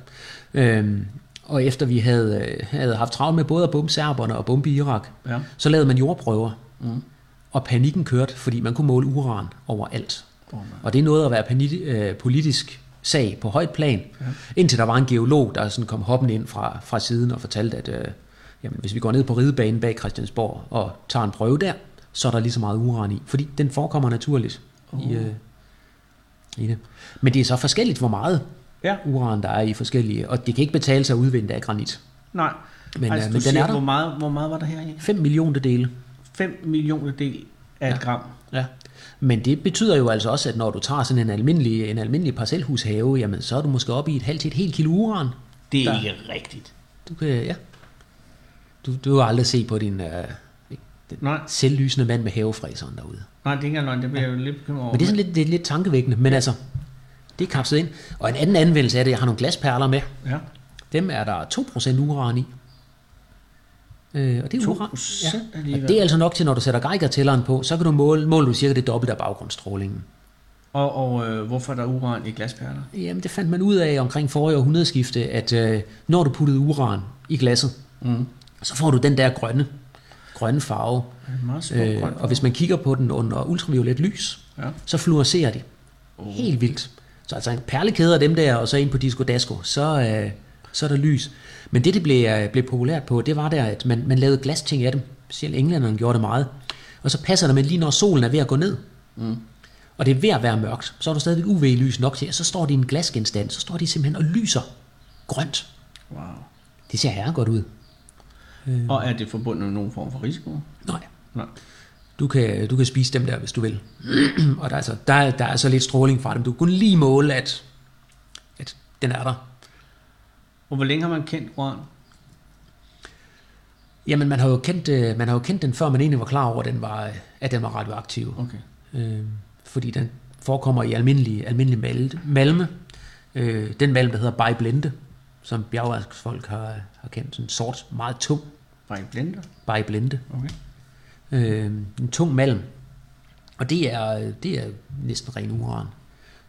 [0.54, 0.98] Øh,
[1.44, 4.70] og efter vi havde, øh, havde haft travlt med både at bombe serberne og bombe
[4.70, 5.38] Irak, Ja.
[5.56, 6.50] så lavede man jordprøver.
[6.80, 7.02] Mm.
[7.52, 10.24] Og panikken kørte, fordi man kunne måle uran overalt.
[10.52, 10.58] Oh.
[10.82, 14.26] Og det er noget at være panit, øh, politisk sag på højt plan, ja.
[14.56, 17.76] indtil der var en geolog, der sådan kom hoppen ind fra, fra siden og fortalte,
[17.76, 18.04] at øh,
[18.62, 21.72] jamen, hvis vi går ned på ridebanen bag Christiansborg og tager en prøve der,
[22.12, 24.60] så er der lige så meget uran i, fordi den forekommer naturligt
[24.92, 25.10] oh.
[25.10, 25.26] i, øh,
[26.56, 26.78] i det.
[27.20, 28.40] Men det er så forskelligt, hvor meget
[28.84, 28.96] Ja.
[29.06, 31.60] uran der er i forskellige, og det kan ikke betale sig at udvinde det af
[31.60, 32.00] granit.
[32.32, 32.52] Nej.
[32.98, 33.72] Men, altså, øh, men den siger, er der.
[33.72, 34.94] Hvor meget, hvor meget var der her i?
[34.98, 35.90] 5 millioner dele.
[36.34, 37.44] 5 millioner del
[37.80, 38.20] af et gram.
[38.52, 38.64] Ja.
[39.20, 42.34] Men det betyder jo altså også, at når du tager sådan en almindelig, en almindelig
[42.34, 45.28] parcelhushave, jamen så er du måske oppe i et halvt til et helt kilo uran.
[45.72, 45.98] Det er Der.
[45.98, 46.72] ikke rigtigt.
[47.08, 47.54] Du kan, ja.
[48.86, 50.24] Du, du har aldrig set på din øh,
[51.16, 51.40] den Nej.
[51.46, 53.18] selvlysende mand med havefræseren derude.
[53.44, 54.02] Nej, det er ikke løgn.
[54.02, 54.92] Det bliver jeg jo lidt bekymret over.
[54.92, 56.52] Men det er sådan lidt, det er lidt tankevækkende, men altså,
[57.38, 57.88] det er kapslet ind.
[58.18, 60.00] Og en anden anvendelse af det, jeg har nogle glasperler med.
[60.26, 60.36] Ja.
[60.92, 61.44] Dem er der
[61.96, 62.44] 2% uran i.
[64.14, 64.88] Øh, og det er 2% uran.
[65.54, 65.82] alligevel.
[65.82, 68.26] Og det er altså nok til, når du sætter Geiger-tælleren på, så kan du måle,
[68.28, 70.04] måle du cirka det dobbelte af baggrundsstrålingen.
[70.72, 72.82] Og, og øh, hvorfor er der uran i glasperler?
[72.94, 77.00] Jamen, det fandt man ud af omkring forrige århundredeskifte, at øh, når du puttede uran
[77.28, 77.70] i glasset,
[78.02, 78.26] Mm.
[78.62, 79.66] så får du den der grønne,
[80.40, 81.02] grønne farve.
[81.72, 84.68] Er Øh, og hvis man kigger på den under ultraviolet lys, Ja.
[84.86, 85.60] så fluorescerer de.
[86.18, 86.32] Oh.
[86.32, 86.90] Helt vildt.
[87.26, 90.30] Så altså en perlekæde af dem der, og så ind på Disco Dasco, så, øh,
[90.72, 91.30] så er der lys.
[91.70, 94.38] Men det, det blev, øh, blev populært på, det var der, at man, man lavede
[94.38, 95.00] glasting af dem.
[95.30, 96.46] Selv englænderne gjorde det meget.
[97.02, 98.76] Og så passer det med lige når solen er ved at gå ned.
[99.16, 99.36] Mm.
[99.98, 100.94] Og det er ved at være mørkt.
[100.98, 103.50] Så er der stadigvæk UV-lys nok til, og så står de i en glasgenstand.
[103.50, 104.60] Så står de simpelthen og lyser
[105.26, 105.66] grønt.
[106.10, 106.22] Wow.
[106.92, 107.62] Det ser herre godt ud.
[108.88, 110.60] Og er det forbundet med nogen form for risiko?
[110.86, 111.00] Nej.
[111.34, 111.46] Nej.
[112.18, 113.80] Du kan, du kan spise dem der, hvis du vil.
[114.60, 116.42] og der er, altså, der, er- der er så lidt stråling fra dem.
[116.42, 117.64] Du kan kun lige måle, at,
[118.58, 119.46] at den er der.
[120.70, 121.76] Og hvor længe har man kendt uran?
[124.06, 126.24] Jamen, man har jo kendt, øh, man har jo kendt den, før man egentlig var
[126.24, 128.34] klar over, at den var, at den var radioaktiv.
[128.38, 128.58] Okay.
[128.94, 129.24] Øh,
[129.64, 130.10] fordi den
[130.42, 132.68] forekommer i almindelig, almindelig mal- malme.
[133.34, 134.92] Øh, den malm, der hedder bajblende,
[135.42, 137.34] som bjergværksfolk har, har kendt.
[137.34, 138.40] Sådan en sort, meget tung
[138.88, 139.40] Bare en blender?
[139.66, 140.18] bajblende.
[140.34, 140.48] Okay.
[141.32, 141.66] Øh,
[142.00, 142.60] en tung malm.
[143.58, 144.66] Og det er, det er
[145.04, 145.86] næsten ren uran.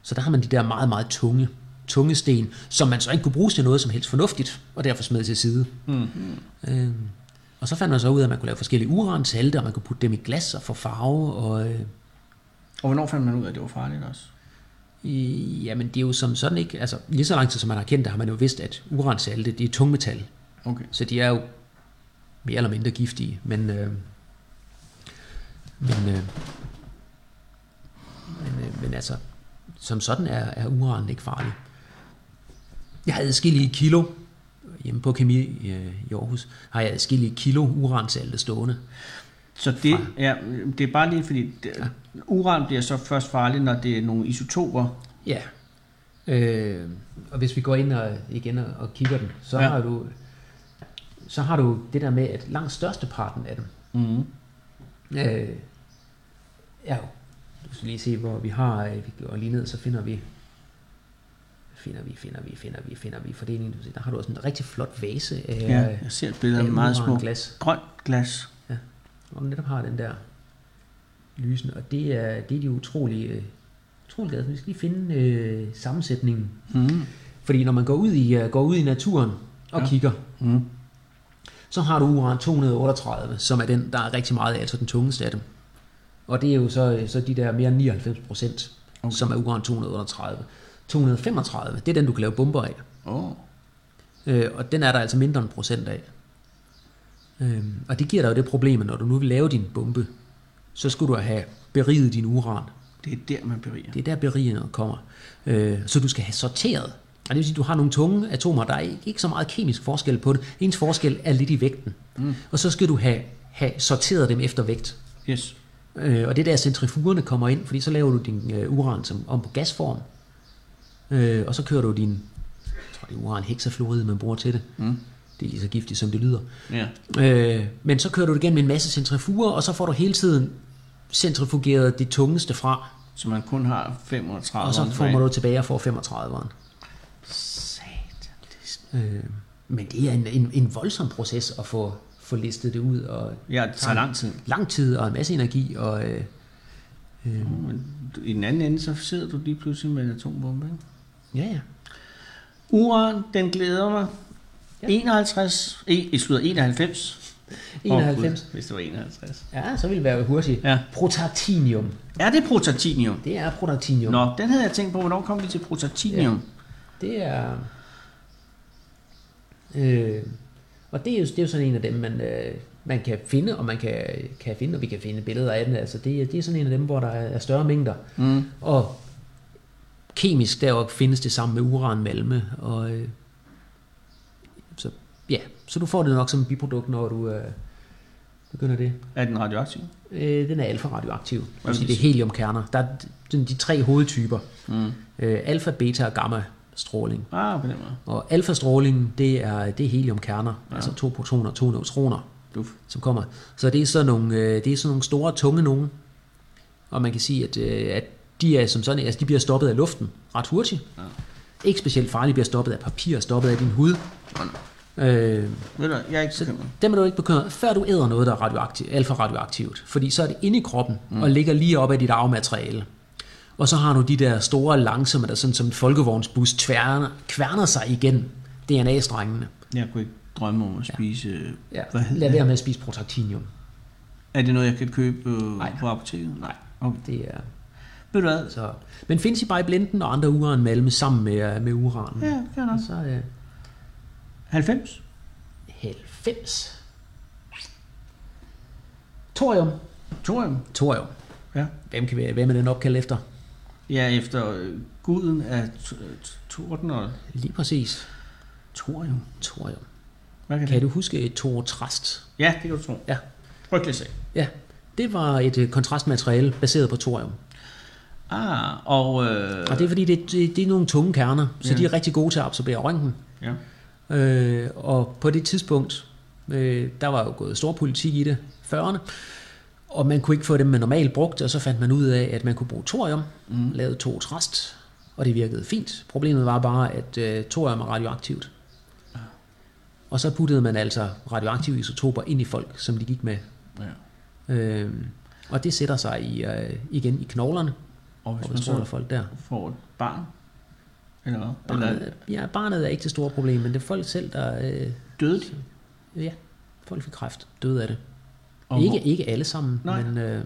[0.01, 1.49] Så der har man de der meget, meget tunge,
[1.87, 5.03] tunge sten, som man så ikke kunne bruge til noget som helst fornuftigt, og derfor
[5.03, 5.65] smed til side.
[5.85, 6.39] Mm-hmm.
[6.67, 6.89] Øh,
[7.59, 9.73] og så fandt man så ud af, at man kunne lave forskellige uransalte, og man
[9.73, 11.33] kunne putte dem i glas og få farve.
[11.33, 11.79] Og, øh,
[12.83, 14.21] Og hvornår fandt man ud af, at det var farligt også?
[15.03, 16.79] i, jamen, det er jo som sådan ikke...
[16.79, 18.83] Altså, lige så lang tid som man har kendt det, har man jo vidst, at
[18.89, 20.23] uransalte, det er tungmetal.
[20.65, 20.85] Okay.
[20.91, 21.41] Så de er jo
[22.43, 23.69] mere eller mindre giftige, men...
[23.69, 23.91] Øh,
[25.79, 26.21] men, øh,
[28.43, 29.13] men, øh, men altså,
[29.79, 31.51] som sådan er, er uran ikke farlig.
[33.05, 34.03] Jeg havde adskillige kilo,
[34.83, 38.77] hjemme på Kemi øh, i Aarhus, har jeg adskillige kilo uransalte stående.
[39.53, 40.35] Så det, ja,
[40.77, 41.85] det er bare lige fordi, det, ja.
[42.27, 45.03] uran bliver så først farligt, når det er nogle isotoper.
[45.25, 45.41] Ja.
[46.27, 46.89] Øh,
[47.31, 49.69] og hvis vi går ind og igen og, og kigger den, så ja.
[49.69, 50.05] har du
[51.31, 54.17] så har du det der med, at langt størsteparten af dem Mm.
[55.17, 55.49] øh,
[56.89, 56.95] jo,
[57.69, 60.19] du skal lige se, hvor vi har, øh, vi går lige ned, så finder vi,
[61.75, 63.75] finder vi, finder vi, finder vi, finder vi fordelingen.
[63.95, 66.65] Der har du også en rigtig flot vase af, Ja, jeg ser et billede af
[66.65, 67.55] af meget små uranglas.
[67.59, 68.49] grønt glas.
[69.31, 70.11] Og netop har den der
[71.37, 73.43] lysende, og det er, det er de utrolig, øh,
[74.07, 74.51] utrolig glade for.
[74.51, 76.49] Vi skal lige finde øh, sammensætningen.
[76.73, 77.01] Mm.
[77.43, 79.37] Fordi når man går ud i, uh, går ud i naturen og
[79.73, 79.79] Ja.
[79.79, 79.89] ja.
[79.89, 80.65] kigger, Mm.
[81.71, 84.87] Så har du uran 238, som er den, der er rigtig meget af, altså den
[84.87, 85.39] tungeste af dem.
[86.27, 88.71] Og det er jo så, så de der mere end 99 procent,
[89.03, 89.15] Okay.
[89.15, 90.43] som er uran 238.
[90.87, 92.75] 235, det er den, du kan lave bomber af.
[93.05, 93.31] Oh.
[94.25, 96.01] Øh, og den er der altså mindre end procent af.
[97.39, 99.65] Øh, og det giver dig jo det problem, at når du nu vil lave din
[99.73, 100.07] bombe,
[100.73, 101.43] så skulle du have
[101.73, 102.63] beriget din uran.
[103.05, 103.91] Det er der, man beriger.
[103.91, 105.03] Det er der berigende kommer.
[105.45, 106.93] Øh, så du skal have sorteret
[107.33, 109.83] det vil sige, at du har nogle tunge atomer, der er ikke, så meget kemisk
[109.83, 110.41] forskel på det.
[110.59, 111.93] Ens forskel er lidt i vægten.
[112.17, 112.35] Mm.
[112.51, 113.21] Og så skal du have,
[113.51, 114.97] have sorteret dem efter vægt.
[115.29, 115.55] Yes.
[115.95, 119.03] Øh, og det er der centrifugerne kommer ind, fordi så laver du din øh, uran
[119.03, 119.97] som, om på gasform.
[121.11, 122.09] Øh, og så kører du din,
[122.65, 124.61] jeg tror det er uran hexafluorid, man bruger til det.
[124.77, 124.97] Mm.
[125.39, 126.39] Det er lige så giftigt, som det lyder.
[126.71, 126.87] Ja.
[127.19, 130.13] Øh, men så kører du det igennem en masse centrifuger, og så får du hele
[130.13, 130.49] tiden
[131.11, 135.65] centrifugeret det tungeste fra, Så man kun har 35 og så får du tilbage og
[135.65, 136.47] får 35'eren.
[138.93, 139.23] Øh,
[139.67, 143.33] men det er en, en, en voldsom proces at få, få listet det ud, og
[143.49, 144.31] Ja, det tager lang tid.
[144.45, 146.21] lang tid og en masse energi, og øh,
[148.15, 150.65] du- i den anden ende, så sidder du lige pludselig med en atombombe.
[150.65, 151.47] Ikke?
[151.47, 151.59] ja, ja.
[152.69, 154.07] Uran, den glæder mig.
[154.83, 154.87] Ja.
[154.89, 157.33] 51, e, i slutter 91.
[157.83, 158.17] 91.
[158.17, 159.45] Åh, Gud, hvis det var 51.
[159.53, 160.63] Ja, så vil det være hurtigt.
[160.63, 160.79] Ja.
[160.93, 161.85] Protactinium.
[162.19, 163.19] Er det protactinium?
[163.23, 164.11] Det er protactinium.
[164.11, 166.41] Nå, den havde jeg tænkt på, hvornår kom vi til protactinium?
[167.01, 167.53] Det er...
[169.75, 170.23] Øh,
[170.91, 172.53] og det er, jo, det er jo sådan en af dem, man, øh,
[172.85, 173.93] man kan finde, og man kan,
[174.39, 175.75] kan finde, og vi kan finde billeder af den.
[175.75, 177.93] Altså det, er- det er sådan en af dem, hvor der er større mængder.
[178.17, 178.43] Mm.
[178.61, 178.95] Og
[180.15, 182.43] kemisk der findes det sammen med uranmalme.
[182.57, 183.07] Og, øh,
[184.77, 184.89] så,
[185.29, 187.43] ja, så du får det nok som biprodukt, når du øh,
[188.51, 188.93] begynder det.
[189.15, 189.81] Er den radioaktiv?
[190.11, 191.43] Øh, den er alfa-radioaktiv.
[191.65, 192.63] Det det er heliumkerner.
[192.73, 192.85] Der er
[193.31, 194.39] de, de tre hovedtyper.
[194.67, 194.85] Mm.
[195.19, 196.43] Øh, alfa, beta og gamma
[196.75, 197.27] stråling.
[197.31, 197.95] Ah, på den måde.
[198.05, 200.75] Og alfa-stråling, det er, det er heliumkerner, ja.
[200.75, 202.67] altså to protoner og to neutroner, Duf.
[202.87, 203.23] som kommer.
[203.55, 205.91] Så det er sådan nogle, øh, det er sådan nogle store, tunge nogen.
[206.89, 208.03] Og man kan sige, at, øh, at
[208.41, 210.81] de er som sådan, altså de bliver stoppet af luften ret hurtigt.
[210.97, 211.03] Ja.
[211.63, 213.95] Ikke specielt farligt, bliver stoppet af papir, stoppet af din hud.
[214.37, 214.43] Nå.
[215.03, 216.65] Øh, Ved du, jeg er ikke bekymret.
[216.81, 219.83] dem er du ikke bekymret, før du æder noget, der er radioaktivt, alfa-radioaktivt.
[219.87, 221.21] Fordi så er det inde i kroppen mm.
[221.23, 222.85] og ligger lige op af dit arvemateriale.
[223.61, 227.65] Og så har du de der store, langsomme, der sådan som en folkevognsbus tværner, kværner
[227.65, 228.31] sig igen
[228.69, 229.47] DNA-strengene.
[229.75, 231.39] Jeg kunne ikke drømme om at spise...
[231.71, 231.83] Ja.
[231.91, 233.43] Hvad hedder Lad være med at spise protactinium.
[234.33, 235.73] Er det noget, jeg kan købe øh, Nej.
[235.79, 236.35] på apoteket?
[236.39, 236.55] Nej.
[236.81, 236.97] Okay.
[237.05, 237.37] Det er,
[238.13, 238.49] Ved du hvad?
[238.49, 238.71] så.
[239.07, 242.23] Men findes i bare i blinden og andre uranmalme sammen med, med uranen.
[242.23, 242.79] Ja, fair nok.
[242.87, 243.19] Så øh,
[244.47, 245.01] 90?
[245.69, 246.83] 90.
[249.35, 249.69] Thorium.
[250.23, 250.57] Thorium?
[250.73, 251.05] Thorium.
[251.55, 251.65] Ja.
[251.89, 253.17] Hvem, kan, være- hvem er den opkald efter?
[253.91, 255.69] Ja, efter øh, guden af
[256.49, 258.07] torden og Lige præcis.
[258.75, 259.21] thorium.
[259.41, 259.77] Thorium.
[260.47, 260.81] Hvad kan, Kan det?
[260.81, 262.23] du huske Thor Trast?
[262.39, 263.03] Ja, det kan du tro.
[263.07, 263.17] Ja.
[263.69, 264.07] Frygtelig sag.
[264.35, 264.47] Ja,
[264.97, 267.31] det var et øh, kontrastmateriale baseret på thorium.
[268.29, 269.25] Ah, og...
[269.25, 271.77] Øh, Og det er fordi, det, det, det er nogle tunge kerner, så Ja.
[271.77, 273.15] de er rigtig gode til at absorbere røntgen.
[273.41, 273.53] Ja.
[274.17, 276.05] Øh, og på det tidspunkt,
[276.49, 278.37] øh, der var jo gået stor politik i det,
[278.73, 278.97] 40'erne,
[279.91, 282.29] og man kunne ikke få dem med normalt brugt, og så fandt man ud af,
[282.33, 283.71] at man kunne bruge thorium, mm.
[283.71, 284.75] lavede to trast,
[285.17, 286.05] og det virkede fint.
[286.09, 288.51] Problemet var bare, at øh, thorium er radioaktivt.
[290.09, 293.37] Og så puttede man altså radioaktive isotoper ind i folk, som de gik med.
[293.79, 294.53] ja.
[294.53, 294.93] Øh,
[295.49, 297.73] og det sætter sig i, øh, igen i knoglerne,
[298.23, 299.23] Og hvis og man så folk der.
[299.39, 300.21] får et barn,
[301.25, 301.49] eller hvad?
[301.67, 304.71] Barnet, ja, barnet er ikke det store problem, men det er folk selv, der...
[304.71, 305.45] Øh, døde de?
[306.23, 306.31] ja,
[306.87, 307.97] folk fik kræft, døde af det.
[308.71, 310.03] Og Ikke, hvor- ikke alle sammen, Nej.
[310.03, 310.43] men øh,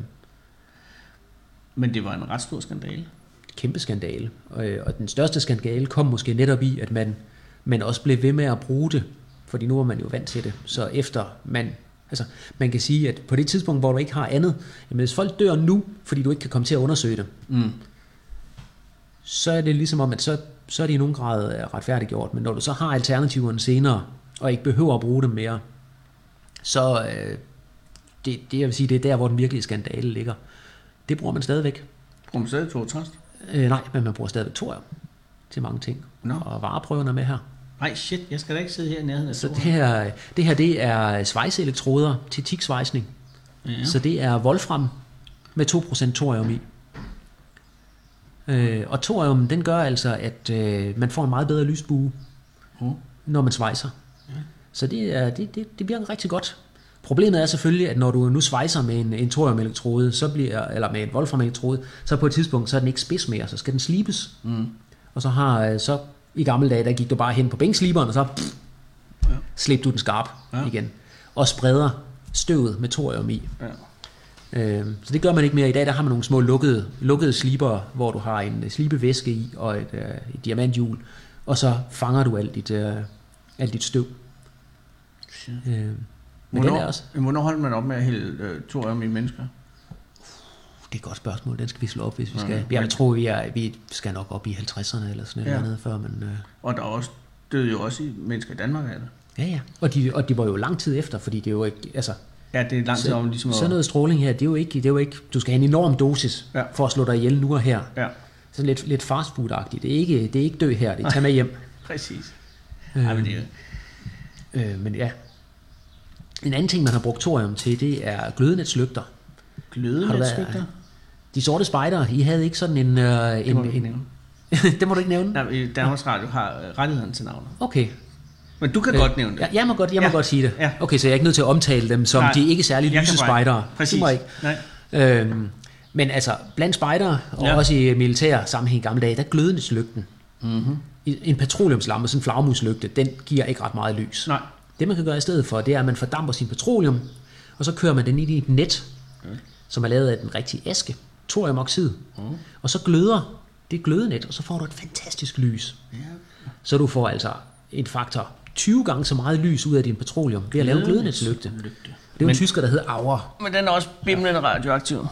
[1.75, 3.05] Men det var en ret stor skandale.
[3.57, 4.29] kæmpe skandale.
[4.49, 7.15] Og, øh, og den største skandale kom måske netop i, at man,
[7.65, 9.03] man også blev ved med at bruge det,
[9.45, 10.53] fordi nu er man jo vant til det.
[10.65, 11.69] Så efter man,
[12.11, 12.23] altså
[12.57, 14.55] man kan sige, at på det tidspunkt, hvor du ikke har andet,
[14.89, 17.71] jamen hvis folk dør nu, fordi du ikke kan komme til at undersøge det, Mm.
[19.23, 22.33] så er det ligesom om, at så, så er det i nogen grad øh, retfærdiggjort.
[22.33, 24.03] Men når du så har alternativerne senere,
[24.41, 25.59] og ikke behøver at bruge dem mere,
[26.63, 27.37] så øh,
[28.25, 30.33] det, det, jeg vil sige, det er der, hvor den virkelige skandale ligger.
[31.09, 31.85] Det bruger man stadigvæk.
[32.31, 33.11] Bruger man stadig to trast?
[33.53, 34.81] Øh, nej, men man bruger stadigvæk thorium
[35.49, 36.05] til mange ting.
[36.23, 36.33] Nå.
[36.45, 37.37] Og vareprøverne er med her.
[37.79, 40.45] Nej, shit, jeg skal da ikke sidde her i nærheden af Så det her, det
[40.45, 43.07] her det er svejseelektroder til tiksvejsning.
[43.65, 43.71] Ja.
[43.71, 43.85] Ja.
[43.85, 44.87] Så det er wolfram
[45.55, 46.59] med 2% thorium i.
[48.47, 52.11] Øh, og thorium, den gør altså, at øh, man får en meget bedre lysbue,
[52.81, 52.91] Oh.
[53.25, 53.89] når man svejser.
[54.71, 56.57] Så det, er, det, det, det virker rigtig godt.
[57.05, 60.91] Problemet er selvfølgelig, at når du nu svejser med en, en thoriumelektrode, så bliver, eller
[60.91, 63.71] med en wolfram-elektrode, så på et tidspunkt, så er den ikke spids mere, så skal
[63.71, 64.31] den slibes.
[64.43, 64.65] Mm.
[65.13, 65.99] Og så har øh, så
[66.35, 68.53] i gamle dage, der gik du bare hen på bænksliberen, og så pff,
[69.29, 69.35] Ja.
[69.55, 70.65] slipte du den skarp Ja.
[70.67, 70.91] igen.
[71.35, 71.89] Og spreder
[72.33, 73.41] støvet med thorium i.
[73.61, 73.65] Ja.
[74.79, 75.69] Øh, så det gør man ikke mere.
[75.69, 79.31] I dag der har man nogle små lukkede, lukkede sliber, hvor du har en slibevæske
[79.31, 80.01] i og et, øh,
[80.33, 80.97] et diamanthjul,
[81.45, 82.93] og så fanger du alt dit, øh,
[83.57, 84.05] alt dit støv.
[85.31, 85.53] Shit.
[85.67, 85.91] Øh,
[86.55, 89.07] men Hvornår, den er også, hvornår holdt man op med at hælde øh, thorium i
[89.07, 89.43] mennesker?
[90.85, 91.59] det er et godt spørgsmål.
[91.59, 92.65] Den skal vi slå op, hvis vi skal.
[92.71, 95.49] Jeg tror, vi, er, vi skal nok op i 50'erne eller sådan Ja.
[95.49, 96.19] noget andet før, men...
[96.23, 96.29] Øh,
[96.63, 97.09] Og der er også,
[97.51, 99.07] døde jo også i mennesker i Danmark af det.
[99.37, 99.59] ja, ja.
[99.81, 101.77] Og de, og de var jo lang tid efter, fordi det er jo ikke...
[101.93, 102.13] Altså,
[102.53, 103.55] Ja, det er lang tid om ligesom at...
[103.55, 104.73] sådan noget stråling her, det er jo ikke...
[104.73, 106.63] Det er jo ikke du skal have en enorm dosis Ja.
[106.73, 107.81] for at slå dig ihjel nu og her.
[107.97, 108.07] Ja,
[108.51, 109.81] Sådan lidt, lidt fast food-agtigt.
[109.81, 111.55] Det er ikke, det er ikke dø her, det er tag med hjem.
[111.87, 112.33] præcis.
[112.95, 113.41] Ej, men det er,
[114.53, 115.11] Øh, men ja.
[116.45, 119.01] En anden ting, man har brugt thorium til, det er glødenetslygter.
[119.71, 120.65] gløde Har du lidt været- stykker.
[121.35, 122.97] De sorte spejder, I havde ikke sådan en...
[122.97, 123.99] Øh, en, må du ikke en nævne.
[124.79, 125.33] det må du ikke nævne?
[125.33, 127.47] Nej, Danmarks Radio har øh, rettigheden til navnet.
[127.59, 127.87] Okay.
[128.59, 129.41] Men du kan godt nævne det.
[129.41, 130.11] Ja, jeg må godt, jeg må Ja.
[130.11, 130.51] godt sige det.
[130.59, 130.71] Ja.
[130.79, 132.31] Okay, så jeg er ikke nødt til at omtale dem som Nej.
[132.31, 133.63] de ikke særlig lyse spejdere.
[133.77, 133.91] Præcis.
[133.91, 134.23] Det må ikke.
[134.43, 134.57] Nej.
[134.93, 135.49] Øhm,
[135.93, 137.55] men altså, blandt spejdere, og Ja.
[137.55, 140.05] også i militær sammenhæng i gamle dage, der glødenslygten.
[140.41, 140.77] Mm-hmm.
[141.05, 144.27] En petroleumslampe, sådan en flagmuslygte, den giver ikke ret meget lys.
[144.27, 144.39] Nej.
[144.79, 146.99] Det man kan gøre i stedet for, det er, at man fordamper sin petroleum,
[147.57, 148.83] og så kører man den ind i et net,
[149.67, 150.95] som er lavet af den rigtige aske,
[151.29, 151.89] thoriumoxid.
[152.17, 152.23] Mm.
[152.61, 155.75] Og så gløder det glødenet, og så får du et fantastisk lys.
[155.93, 155.97] Ja.
[156.63, 157.33] Så du får altså
[157.71, 160.85] en faktor 20 gange så meget lys ud af din petroleum ved at lave en
[160.85, 161.49] glødenetslygte.
[161.49, 163.35] Det er jo en tysker, der hedder Auer.
[163.41, 165.07] Men den er også bimlende radioaktiv.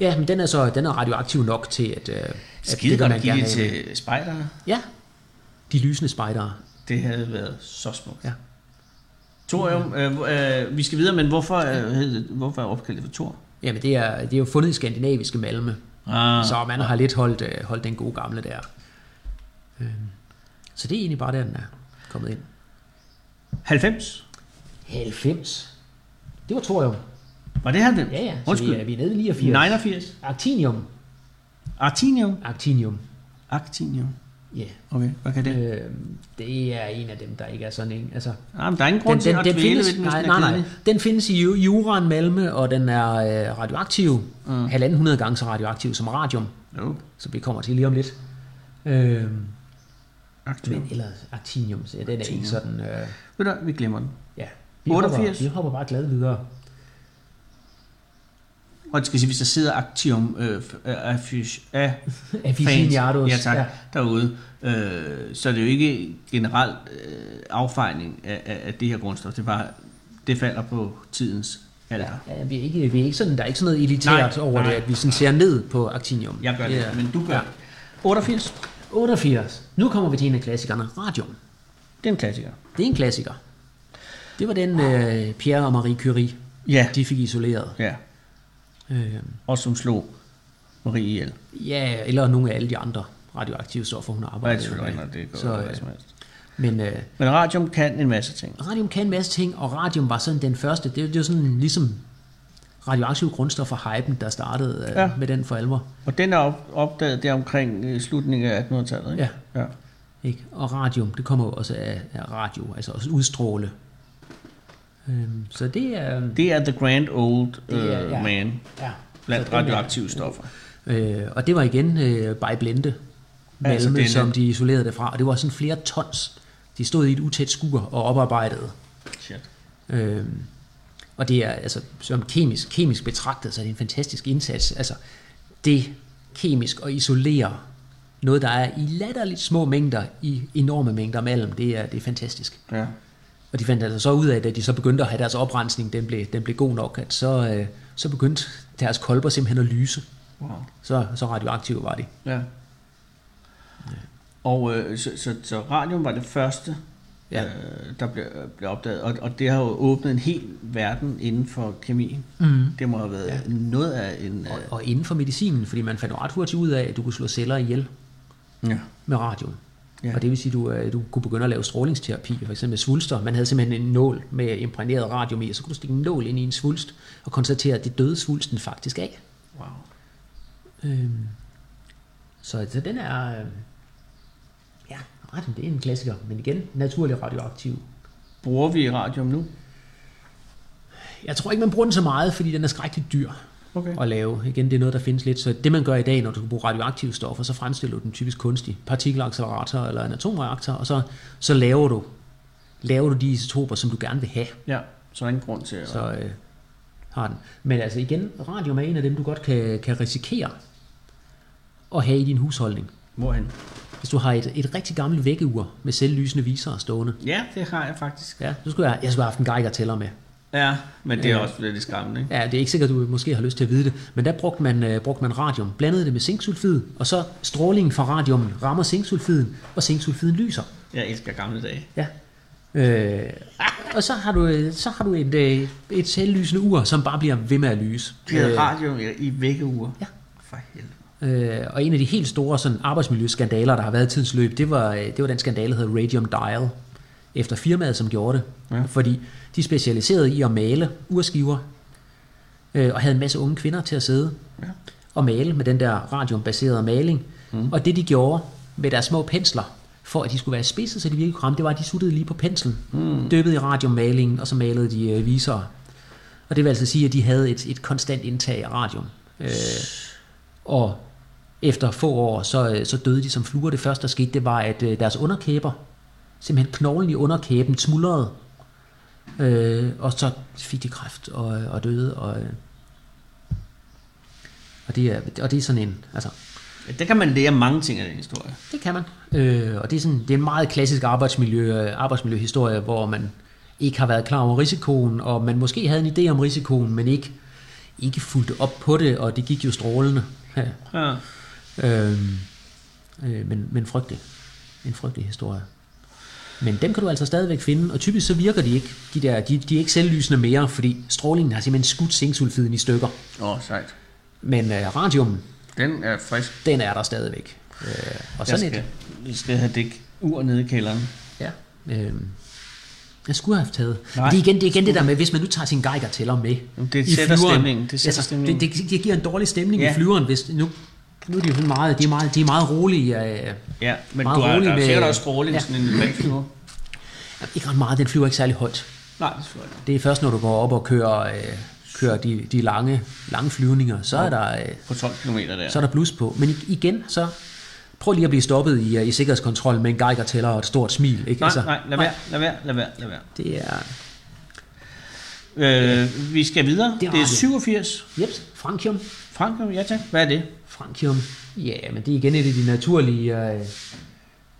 [0.00, 2.98] Ja, men den er så den er radioaktiv nok til, at, øh, at Skide vil
[2.98, 4.48] godt man gerne det til spejdere.
[4.66, 4.80] Ja,
[5.72, 6.52] de lysende spejdere.
[6.88, 8.24] Det havde været så smukt.
[8.24, 8.32] Ja.
[9.48, 10.26] Thorium, øh, hvor-
[10.66, 13.36] øh, vi skal videre, men hvorfor, øh, hvorfor er opkaldt for Thor?
[13.62, 15.76] Jamen, det er, det er jo fundet i skandinaviske malme,
[16.06, 16.44] Ah.
[16.44, 18.58] så man har lidt holdt, øh, holdt den gode gamle der.
[19.80, 19.88] Øhm,
[20.74, 21.62] Så det er egentlig bare der, den er
[22.10, 22.38] kommet ind.
[23.62, 24.26] 90?
[24.88, 25.78] 90.
[26.48, 26.94] Det var thorium.
[27.64, 28.12] Var det 90?
[28.12, 28.34] Ja, ja.
[28.44, 28.70] Så Undskyld.
[28.74, 29.52] vi er, vi er nede i 89.
[29.52, 30.16] 89?
[30.22, 30.86] Actinium.
[31.78, 32.36] Artinium?
[32.44, 32.98] Actinium.
[33.50, 34.08] Actinium.
[34.56, 34.64] Ja.
[34.90, 35.72] Okay, hvad kan det?
[35.72, 35.80] Øh,
[36.38, 38.10] det er en af dem, der ikke er sådan en.
[38.14, 40.02] Altså, Ah, men der er ingen grund den, til den, at den findes, ved den,
[40.04, 40.62] nej, nej, nej.
[40.86, 44.20] Den findes i ju- i uran malme, og den er øh, radioaktiv.
[44.46, 44.66] Mm.
[44.66, 46.46] Halvanden hundrede gange så radioaktiv som radium,
[46.78, 48.14] Jo, som vi kommer til lige om lidt.
[48.86, 49.24] Øh,
[50.46, 50.72] aktiv.
[50.72, 52.80] men ellers actinium, så den er ikke sådan...
[52.80, 53.06] Øh,
[53.38, 54.08] Ved du, vi glemmer den.
[54.36, 54.44] ja.
[54.84, 55.18] Vi 88.
[55.28, 56.38] Hopper, vi hopper bare glad videre.
[58.94, 61.94] Og det skal sige, hvis der sidder Actium øh, øh, affish, af
[62.44, 63.30] Aficionados.
[63.30, 63.64] ja, tak, Ja.
[63.94, 64.72] derude, øh,
[65.34, 69.34] så er det jo ikke generelt øh, affejning af, af, af det her grundstof.
[69.34, 69.66] Det bare,
[70.26, 72.06] det falder på tidens alder.
[72.28, 72.34] Ja.
[72.38, 74.44] Ja, vi er ikke, vi er ikke sådan, der er ikke sådan noget elitært Nej,
[74.46, 74.70] over nej.
[74.70, 76.38] det, at vi sådan ser ned på actinium.
[76.42, 76.92] Jeg gør det, Ja.
[76.96, 77.40] men du gør Ja.
[77.40, 77.48] det.
[78.04, 78.54] 88,
[78.92, 79.62] 88.
[79.76, 80.84] Nu kommer vi til en af klassikerne.
[80.98, 81.26] Radium.
[82.04, 82.50] det er en klassiker.
[82.76, 83.32] Det er en klassiker.
[84.38, 86.30] Det var den øh, Pierre og Marie Curie,
[86.68, 87.70] Ja, de fik isoleret.
[87.78, 87.92] ja.
[88.90, 89.14] Øh,
[89.46, 90.06] Og som slog
[90.84, 91.32] Marie ihjel.
[91.52, 93.04] ja, eller nogle af alle de andre
[93.36, 95.04] radioaktive stoffer, hun det er selvfølgelig med.
[95.04, 96.06] ikke, det går Så, øh, som helst.
[96.56, 98.66] Men øh, Men radium kan en masse ting.
[98.68, 100.88] radium kan en masse ting, og radium var sådan den første.
[100.88, 101.94] Det, det er jo sådan ligesom
[102.88, 105.10] radioaktive grundstoffer hypen, der startede øh, Ja.
[105.18, 105.84] med den for alvor.
[106.06, 109.28] Og den er op, opdaget der omkring øh, slutningen af 1800-tallet, ikke?
[109.54, 109.60] Ja.
[109.60, 109.66] ja.
[110.22, 110.44] Ikke?
[110.52, 113.70] Og radium, det kommer jo også af, af radio, altså også udstråle.
[115.08, 116.20] Øhm, så det er...
[116.36, 118.22] Det er the grand old Det er- øh, ja.
[118.22, 118.90] man Ja.
[119.26, 120.42] blandt radioaktive stoffer.
[120.86, 122.94] Øh, og det var igen øh, by blende
[123.58, 125.12] malme, Altså, er som de isolerede det fra.
[125.12, 126.38] Og det var sådan flere tons.
[126.78, 128.70] De stod i et utæt skur og oparbejdede.
[129.20, 129.40] Shit.
[129.88, 130.24] Øh,
[131.16, 134.72] og det er altså som kemisk, kemisk betragtet, så er det en fantastisk indsats.
[134.72, 134.94] Altså
[135.64, 135.84] det
[136.34, 137.56] kemisk at isolere
[138.22, 142.00] noget, der er i latterligt små mængder, i enorme mængder malm, det er, det er
[142.00, 142.60] fantastisk.
[142.72, 142.86] Ja.
[143.54, 145.34] Og de fandt altså så ud af, at da de så begyndte at have deres
[145.34, 148.44] oprensning, den blev, den blev god nok, at så, øh, så begyndte
[148.80, 150.02] deres kolber simpelthen at lyse.
[150.40, 150.50] Wow.
[150.82, 152.04] Så, så radioaktive var de.
[152.26, 152.40] Ja.
[154.44, 156.76] Og øh, så, så, så radium var det første,
[157.30, 157.44] Ja.
[157.44, 157.50] øh,
[158.00, 158.24] der blev,
[158.56, 162.24] blev opdaget, og, og det har jo åbnet en hel verden inden for kemien.
[162.38, 162.64] Mm.
[162.78, 163.40] Det må have været ja.
[163.48, 164.46] noget af en...
[164.50, 167.02] Og, Øh, og inden for medicinen, fordi man fandt ret hurtigt ud af, at du
[167.02, 167.86] kunne slå celler ihjel
[168.66, 168.78] ja.
[169.06, 169.54] med radium.
[170.04, 170.14] Ja.
[170.14, 172.70] Og det vil sige, at du, øh, du kunne begynde at lave strålingsterapi, for eksempel
[172.70, 173.22] med svulster.
[173.22, 176.02] Man havde simpelthen en nål med imprægneret radium i, og så kunne du stikke en
[176.02, 176.94] nål ind i en svulst
[177.24, 179.20] og konstatere, at det døde svulsten faktisk af.
[179.58, 179.68] Wow.
[180.82, 181.28] Øhm,
[182.42, 183.40] så, så den er...
[183.40, 183.46] Øh,
[184.90, 184.98] ja,
[185.34, 187.82] radium, det er en klassiker, men igen, naturlig radioaktiv.
[188.42, 189.44] Bruger vi radium nu?
[191.24, 193.30] Jeg tror ikke, man bruger den så meget, fordi den er skrækkeligt dyr
[193.74, 193.94] Okay.
[194.00, 194.42] at lave.
[194.46, 195.38] Igen, det er noget, der findes lidt.
[195.38, 198.02] Så det, man gør i dag, når du skal bruge radioaktive stoffer, så fremstiller du
[198.02, 201.02] den typisk kunstig partikelaccelerator eller en atomreaktor, og så,
[201.40, 202.02] så laver du
[202.84, 204.46] laver du de isotoper, som du gerne vil have.
[204.66, 204.78] Ja,
[205.12, 205.88] så er ingen grund til at...
[205.88, 206.30] Så øh,
[207.10, 207.36] har den.
[207.62, 210.50] Men altså igen, radium er en af dem, du godt kan, kan risikere
[211.94, 212.90] at have i din husholdning.
[213.14, 213.50] Hvorhen?
[214.00, 217.14] Hvis du har et, et rigtig gammelt vækkeur med selvlysende viser stående.
[217.26, 218.40] Ja, det har jeg faktisk.
[218.40, 220.08] Ja, så skulle jeg, jeg skulle have haft en Geiger tæller med.
[220.54, 221.38] Ja, men det er Ja.
[221.38, 222.34] også lidt skræmmende, ikke?
[222.34, 224.32] Ja, det er ikke sikkert, du måske har lyst til at vide det, men der
[224.32, 228.52] brugte man, øh, brugte man radium, blandede det med zinksulfid, og så strålingen fra radiumen
[228.62, 230.62] rammer zinksulfiden, og zinksulfiden lyser.
[230.94, 231.86] Jeg elsker gamle dage.
[231.96, 232.06] Ja.
[232.74, 233.30] Øh,
[233.96, 237.18] og så har du, øh, så har du et, øh, et selvlysende ur, som bare
[237.18, 238.14] bliver ved med at lyse.
[238.30, 239.90] De havde Øh, radio i- vækkeuger.
[240.00, 240.06] Ja.
[240.48, 241.60] For helvede.
[241.60, 244.58] Øh, og en af de helt store sådan, arbejdsmiljøskandaler, der har været i tidens løb,
[244.58, 246.68] det var, øh, det var den skandale, der hedder Radium Dial,
[247.34, 248.76] efter firmaet, som gjorde det.
[248.76, 248.82] Ja.
[248.86, 249.20] Fordi
[249.56, 251.58] de specialiserede i at male urskiver,
[252.74, 254.30] øh, og havde en masse unge kvinder til at sidde
[254.62, 254.66] Ja.
[255.14, 257.22] og male med den der radiumbaserede maling.
[257.52, 257.72] Mm.
[257.72, 258.42] Og det de gjorde
[258.76, 259.62] med deres små pensler,
[260.02, 261.84] for at de skulle være spidse, så de virkelig kunne ramme, det var, at de
[261.84, 263.28] suttede lige på penslen, mm.
[263.30, 265.64] dyppede i radiummalingen, og så malede de øh, visere.
[266.48, 269.04] Og det vil altså sige, at de havde et, et konstant indtag af radium.
[269.40, 269.48] Øh,
[270.64, 270.94] og
[271.62, 273.70] efter få år, så, øh, så døde de som fluer.
[273.70, 275.70] Det første, der skete, det var, at øh, deres underkæber,
[276.44, 278.30] simpelthen knoglen i underkæben, smuldrede.
[279.38, 282.16] Øh, og så fik de kræft og, og døde.
[282.16, 282.36] Og,
[284.86, 286.04] og, det er, og det er sådan en...
[286.14, 286.28] Altså,
[286.88, 288.54] Ja, der kan man lære mange ting af den historie.
[288.72, 289.02] det kan man.
[289.32, 293.30] Øh, og det er, sådan, det er en meget klassisk arbejdsmiljø, øh, arbejdsmiljøhistorie, hvor man
[293.80, 297.08] ikke har været klar over risikoen, og man måske havde en idé om risikoen, men
[297.08, 297.32] ikke,
[297.98, 300.24] ikke fulgte op på det, og det gik jo strålende.
[300.56, 300.64] Ja.
[300.94, 301.14] Ja.
[301.82, 302.18] Øh,
[303.22, 304.18] øh, men, men frygtelig.
[304.84, 305.60] En frygtelig historie.
[306.60, 308.88] Men dem kan du altså stadigvæk finde, og typisk så virker de ikke.
[309.14, 312.78] De, der, de, de er ikke selvlysende mere, fordi strålingen har simpelthen skudt zinksulfiden i
[312.78, 313.08] stykker.
[313.40, 313.94] Åh, oh, sejt.
[314.42, 315.38] Men øh, radium,
[315.76, 316.66] Den er frisk.
[316.66, 317.56] den er der stadigvæk.
[317.82, 317.88] Øh,
[318.38, 318.84] og Jeg sådan skal, et,
[319.26, 321.08] vi skal have dæk ur nede i kælderen.
[321.40, 321.50] Ja.
[321.90, 322.12] Øh,
[323.28, 323.96] jeg skulle have taget.
[324.16, 324.30] Nej.
[324.30, 326.08] Det er igen det, er igen det der med, hvis man nu tager sin Geiger
[326.08, 327.54] tæller med Jamen, det sætter flyveren.
[327.54, 328.60] stemningen, det sætter stemningen.
[328.60, 329.90] Det, det, det, giver en dårlig stemning ja.
[329.90, 330.70] i flyveren, hvis nu,
[331.28, 333.22] nu er de jo meget, de er meget, de er meget rolige.
[333.24, 335.60] Øh, Ja, men Meget du har, der er sikkert også stråling, Ja.
[335.60, 336.42] sådan en vandflyver.
[337.54, 338.84] ikke ret meget, den flyver ikke særlig højt.
[339.20, 339.68] Nej, det ikke.
[339.86, 341.32] Det er først, når du går op og kører, øh,
[341.94, 344.58] kører de, de lange, lange flyvninger, så er der, øh,
[344.88, 345.68] På 12 km der.
[345.70, 346.36] så er der blus på.
[346.38, 347.26] Men igen, så
[347.98, 350.66] prøv lige at blive stoppet i, øh, i sikkerhedskontrol med en Geiger tæller og et
[350.66, 351.24] stort smil.
[351.28, 351.40] Ikke?
[351.40, 353.18] Nej, nej, lad være, lad være, lad være, lad være.
[353.36, 353.76] Det er,
[355.56, 356.96] Øh, vi skal videre.
[357.00, 357.36] Det er det er radio.
[357.36, 358.04] 87.
[358.20, 359.00] jeps, Frankium.
[359.32, 359.98] Frank, ja tak.
[360.10, 360.42] Hvad er det?
[360.78, 361.16] Frankium.
[361.56, 363.60] Ja, men det er igen et af de naturlige, øh,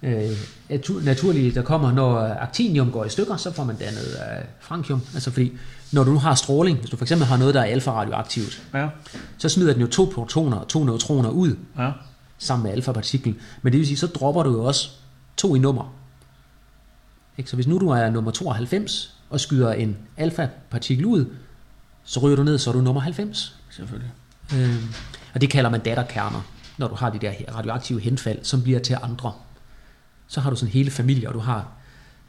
[0.02, 0.30] øh,
[0.70, 5.00] natu- naturlige, der kommer, når actinium går i stykker, så får man dannet øh, frankium.
[5.14, 5.52] Altså fordi,
[5.92, 8.88] når du nu har stråling, hvis du for eksempel har noget, der er alfa-radioaktivt, Ja.
[9.38, 11.90] så smider den jo to protoner og to neutroner ud Ja.
[12.38, 13.36] sammen med alfa-partiklen.
[13.62, 14.90] Men det vil sige, så dropper du jo også
[15.36, 15.94] to i nummer.
[17.38, 17.50] Ikke?
[17.50, 21.24] Så hvis nu du er nummer 92 og skyder en alfa-partikel ud,
[22.04, 23.56] så ryger du ned, så er du nummer 90.
[23.70, 24.10] Selvfølgelig.
[24.54, 24.74] Øh,
[25.35, 26.47] og det kalder man datterkerner,
[26.78, 29.32] når du har de der radioaktive henfald, som bliver til andre.
[30.26, 31.68] Så har du sådan hele familie, og du har,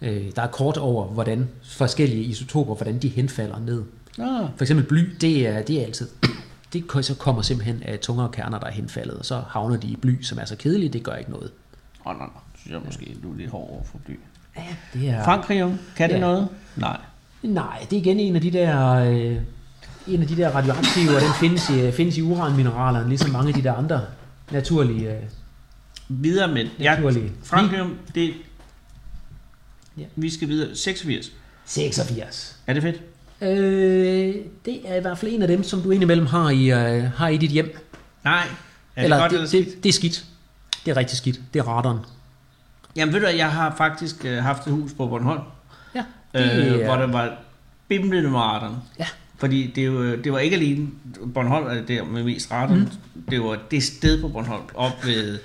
[0.01, 3.83] øh, der er kort over, hvordan forskellige isotoper, hvordan de henfalder ned.
[4.19, 6.09] Ah, For eksempel bly, det er, det er altid,
[6.73, 9.95] det så kommer simpelthen af tungere kerner, der er henfaldet, og så havner de i
[9.95, 11.51] bly, som er så kedeligt, det gør ikke noget.
[12.05, 12.41] åh, oh, nej, nej.
[12.57, 14.19] Synes jeg måske, du er lidt hård over for bly.
[14.57, 14.61] Ja,
[14.93, 15.23] det er...
[15.23, 16.19] Frankrig, kan det Ja.
[16.19, 16.47] noget?
[16.75, 16.97] Nej.
[17.43, 19.37] Nej, det er igen en af de der, øh,
[20.07, 23.53] en af de der radioaktive, og den findes i, findes i uranmineralerne, ligesom mange af
[23.53, 24.01] de der andre
[24.51, 25.09] naturlige...
[25.11, 25.21] Øh,
[26.09, 27.31] Videre med ja, Naturlige.
[27.43, 28.33] Frankium, det
[29.97, 30.03] Ja.
[30.15, 30.75] Vi skal videre.
[30.75, 31.31] 86.
[31.65, 32.55] 86.
[32.67, 33.01] Er det fedt?
[33.41, 34.35] Øh,
[34.65, 37.27] det er i hvert fald en af dem, som du indimellem har i, øh, har
[37.27, 37.77] i dit hjem.
[38.23, 38.47] Nej.
[38.95, 39.65] Er eller det godt det, eller skidt?
[39.75, 40.25] det, det er skidt.
[40.85, 41.39] Det er rigtig skidt.
[41.53, 41.99] Det er radaren.
[42.95, 45.41] Jamen ved du, jeg har faktisk øh, haft et hus på Bornholm,
[45.95, 46.03] Ja,
[46.33, 47.37] øh, det er- hvor der var
[47.87, 48.75] bimlende med radaren.
[48.99, 49.07] Ja.
[49.37, 50.87] Fordi det, jo, det var ikke alene
[51.33, 52.79] Bornholm, er der med mest radaren.
[53.15, 53.21] Mm.
[53.29, 55.39] Det var det sted på Bornholm, op ved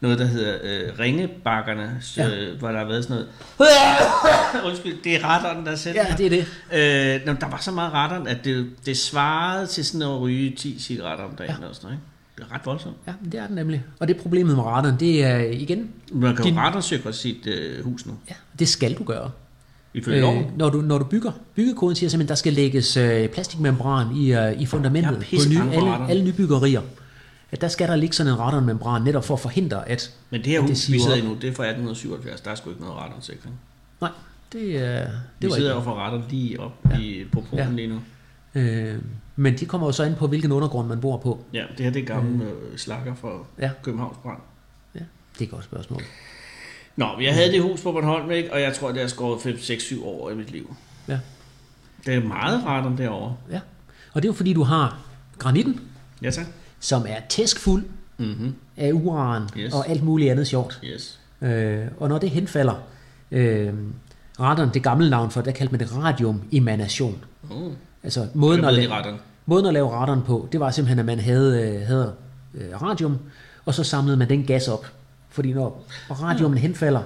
[0.00, 2.28] noget, der hedder øh, Ringebakkerne, Ja.
[2.28, 3.24] øh, hvor der har været sådan
[3.58, 4.64] noget...
[4.70, 7.20] Undskyld, det er radaren, der sætter Ja, det er det.
[7.20, 10.50] Øh, nå, der var så meget radaren, at det, det svarede til sådan at ryge
[10.56, 11.50] 10 cigaretter om dagen.
[11.50, 11.56] Ja.
[11.62, 12.04] Eller sådan noget, ikke?
[12.36, 12.96] Det er ret voldsomt.
[13.06, 13.84] Ja, det er det nemlig.
[14.00, 17.84] Og det problemet med radaren, det er igen, Man kan Din- jo radarsikre sit øh,
[17.84, 19.30] hus nu, ja, det skal du gøre.
[19.94, 20.46] Ifølge øh, loven.
[20.56, 24.60] når, du, når du bygger, byggekoden siger simpelthen, der skal lægges øh, plastikmembran i, øh,
[24.60, 26.82] i fundamentet på nye, alle, alle nybyggerier.
[27.52, 30.14] At der skal der ligge sådan en radarmembran, netop for at forhindre, at...
[30.30, 32.40] Men det her at hus, vi sidder i nu, det er fra 1877.
[32.40, 33.54] Der er sgu ikke noget radarsikring.
[34.00, 34.10] Nej,
[34.52, 35.08] det, øh, det
[35.40, 35.78] Vi var sidder ikke.
[35.78, 36.98] jo for radaren lige op ja.
[36.98, 37.68] i, på porten Ja.
[37.70, 38.00] lige nu.
[38.54, 38.94] Øh,
[39.36, 41.44] men de kommer jo så ind på, hvilken undergrund man bor på.
[41.52, 43.70] Ja, det her det er gamle øh, slakker fra Ja.
[43.82, 44.38] Københavns brand.
[44.94, 45.00] Ja,
[45.34, 46.02] det er et godt spørgsmål.
[46.96, 48.52] Nå, jeg havde det hus på Bornholm, ikke?
[48.52, 50.76] og jeg tror, det har skåret 5, 6, 7 år i mit liv.
[51.08, 51.18] Ja.
[52.06, 53.36] Det er meget radaren derovre.
[53.52, 53.60] Ja.
[54.12, 54.98] Og det er jo fordi, du har
[55.38, 55.80] granitten,
[56.22, 56.46] Ja, tak.
[56.80, 57.84] som er tæskfuld
[58.18, 58.54] Mm-hmm.
[58.76, 59.74] af uran Yes.
[59.74, 60.80] og alt muligt andet sjovt.
[60.84, 61.20] Yes.
[61.42, 62.74] Øh, og når det henfalder,
[63.30, 63.72] øh,
[64.40, 67.24] radon, det gamle navn for, der kaldte man det radiumemanation.
[67.50, 67.72] Oh.
[68.02, 69.18] Altså måden at, med de la- retterne.
[69.46, 72.12] måden at lave radaren på, det var simpelthen, at man havde, øh, havde
[72.54, 73.18] øh, radium,
[73.64, 74.86] og så samlede man den gas op.
[75.34, 77.02] Fordi når radiumen henfalder,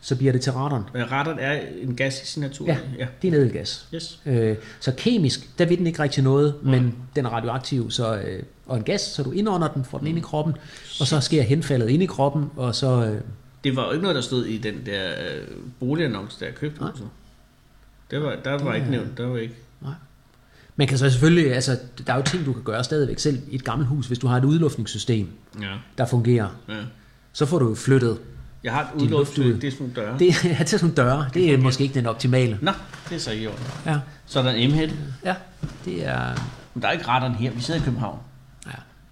[0.00, 0.52] så bliver det til.
[0.52, 2.66] Men radon er en gas i sin natur.
[2.66, 3.06] Ja, ja.
[3.22, 3.88] det er en edelgas.
[3.94, 4.20] Yes.
[4.26, 8.42] Øh, så kemisk, der vil den ikke rigtig noget, men den er radioaktiv, så, øh,
[8.66, 10.54] og en gas, så du indånder den, får den ind i kroppen,
[11.00, 13.04] og så sker henfaldet ind i kroppen, og så...
[13.04, 13.20] Øh,
[13.64, 15.46] Det var jo ikke noget, der stod i den der øh,
[15.80, 16.90] boligannonce, der jeg købte Nej.
[18.10, 19.54] Det var, der var ikke nævnt, der var ikke.
[20.76, 23.54] man kan så selvfølgelig, altså, der er jo ting, du kan gøre stadigvæk selv i
[23.54, 25.28] et gammelt hus, hvis du har et udluftningssystem,
[25.62, 25.74] Ja.
[25.98, 26.74] der fungerer, ja.
[27.36, 28.18] Så får du flyttet.
[28.64, 29.60] Jeg har et udluft, luft ud.
[29.60, 30.18] det er sådan nogle døre.
[30.18, 30.28] Det
[30.60, 32.58] er til sådan nogle døre, det er måske ikke den optimale.
[32.62, 32.70] Nå,
[33.08, 33.64] det er så ikke i orden.
[33.86, 34.90] Ja, Så er der en M-head.
[35.24, 35.34] ja
[35.84, 36.26] det er,
[36.74, 38.18] Men der er ikke retteren her, vi sidder i København.
[38.66, 38.70] ja,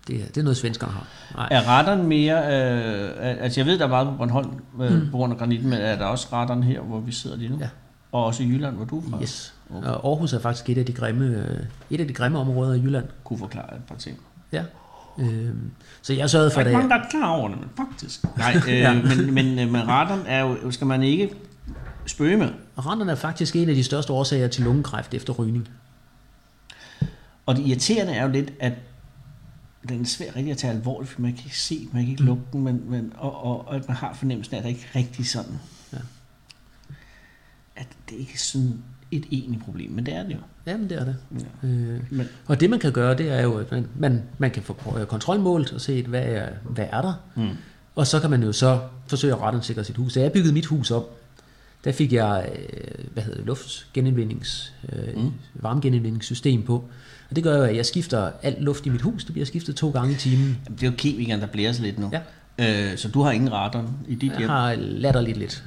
[0.09, 1.07] det er, det er noget, svenskerne har.
[1.35, 1.49] Nej.
[1.51, 3.11] Er retteren mere, øh,
[3.45, 4.51] altså jeg ved, der er meget på Bornholm
[4.81, 5.11] øh, mm.
[5.11, 7.59] på grund af granitten, men er der også retteren her, hvor vi sidder lige nu?
[7.61, 7.69] Ja.
[8.13, 9.23] Og også i Jylland, hvor du er fra?
[9.23, 9.55] Yes.
[9.71, 11.59] Og Aarhus er faktisk et af de grimme, øh,
[11.91, 13.05] et af de grimme områder i Jylland.
[13.25, 14.19] Kunne forklare et par ting.
[14.53, 14.63] Ja.
[15.19, 15.71] Øhm,
[16.03, 16.71] så jeg sørgede Der for er det.
[16.71, 18.25] ikke mange, der er klar over det, men faktisk.
[18.37, 18.93] Nej, øh, Ja.
[19.03, 21.31] men, men, øh, men retteren er jo, skal man ikke
[22.07, 22.49] spøge med.
[22.87, 25.69] Randerne er faktisk en af de største årsager til lungekræft efter rygning.
[27.47, 28.73] Og det irriterende er jo lidt, at
[29.89, 32.23] den er svær rigtig at tage alvorligt, for man kan ikke se, man kan ikke
[32.23, 34.89] lugte den, men, men, og, og, og, at man har fornemmelsen af, at det ikke
[34.97, 35.59] rigtig sådan.
[35.93, 35.99] Ja.
[37.77, 40.39] At det ikke er sådan et egentligt problem, men det er det jo.
[40.67, 41.17] Jamen, det er det.
[41.63, 41.69] Ja.
[41.69, 44.63] Øh, Men, og det man kan gøre, det er jo, at man, man, man kan
[44.63, 44.73] få
[45.09, 47.15] kontrolmålt og se, hvad er, hvad er der.
[47.37, 47.49] mm.
[47.97, 50.13] Og så kan man jo så forsøge at rettensikre sit hus.
[50.13, 51.17] Da jeg byggede mit hus op,
[51.85, 55.31] der fik jeg, øh, hvad hedder det, luftgenindvindings, øh, Mm.
[55.55, 56.75] varmegenindvindingssystem på.
[57.31, 59.25] Og det gør jo, at jeg skifter alt luft i mit hus.
[59.25, 60.59] Det bliver skiftet to gange i timen.
[60.71, 62.11] Det er jo kemikeren, der blæser lidt nu.
[62.59, 62.91] Ja.
[62.93, 64.49] Øh, så du har ingen radon i dit Jeg hjem.
[64.51, 65.65] har latterligt lidt.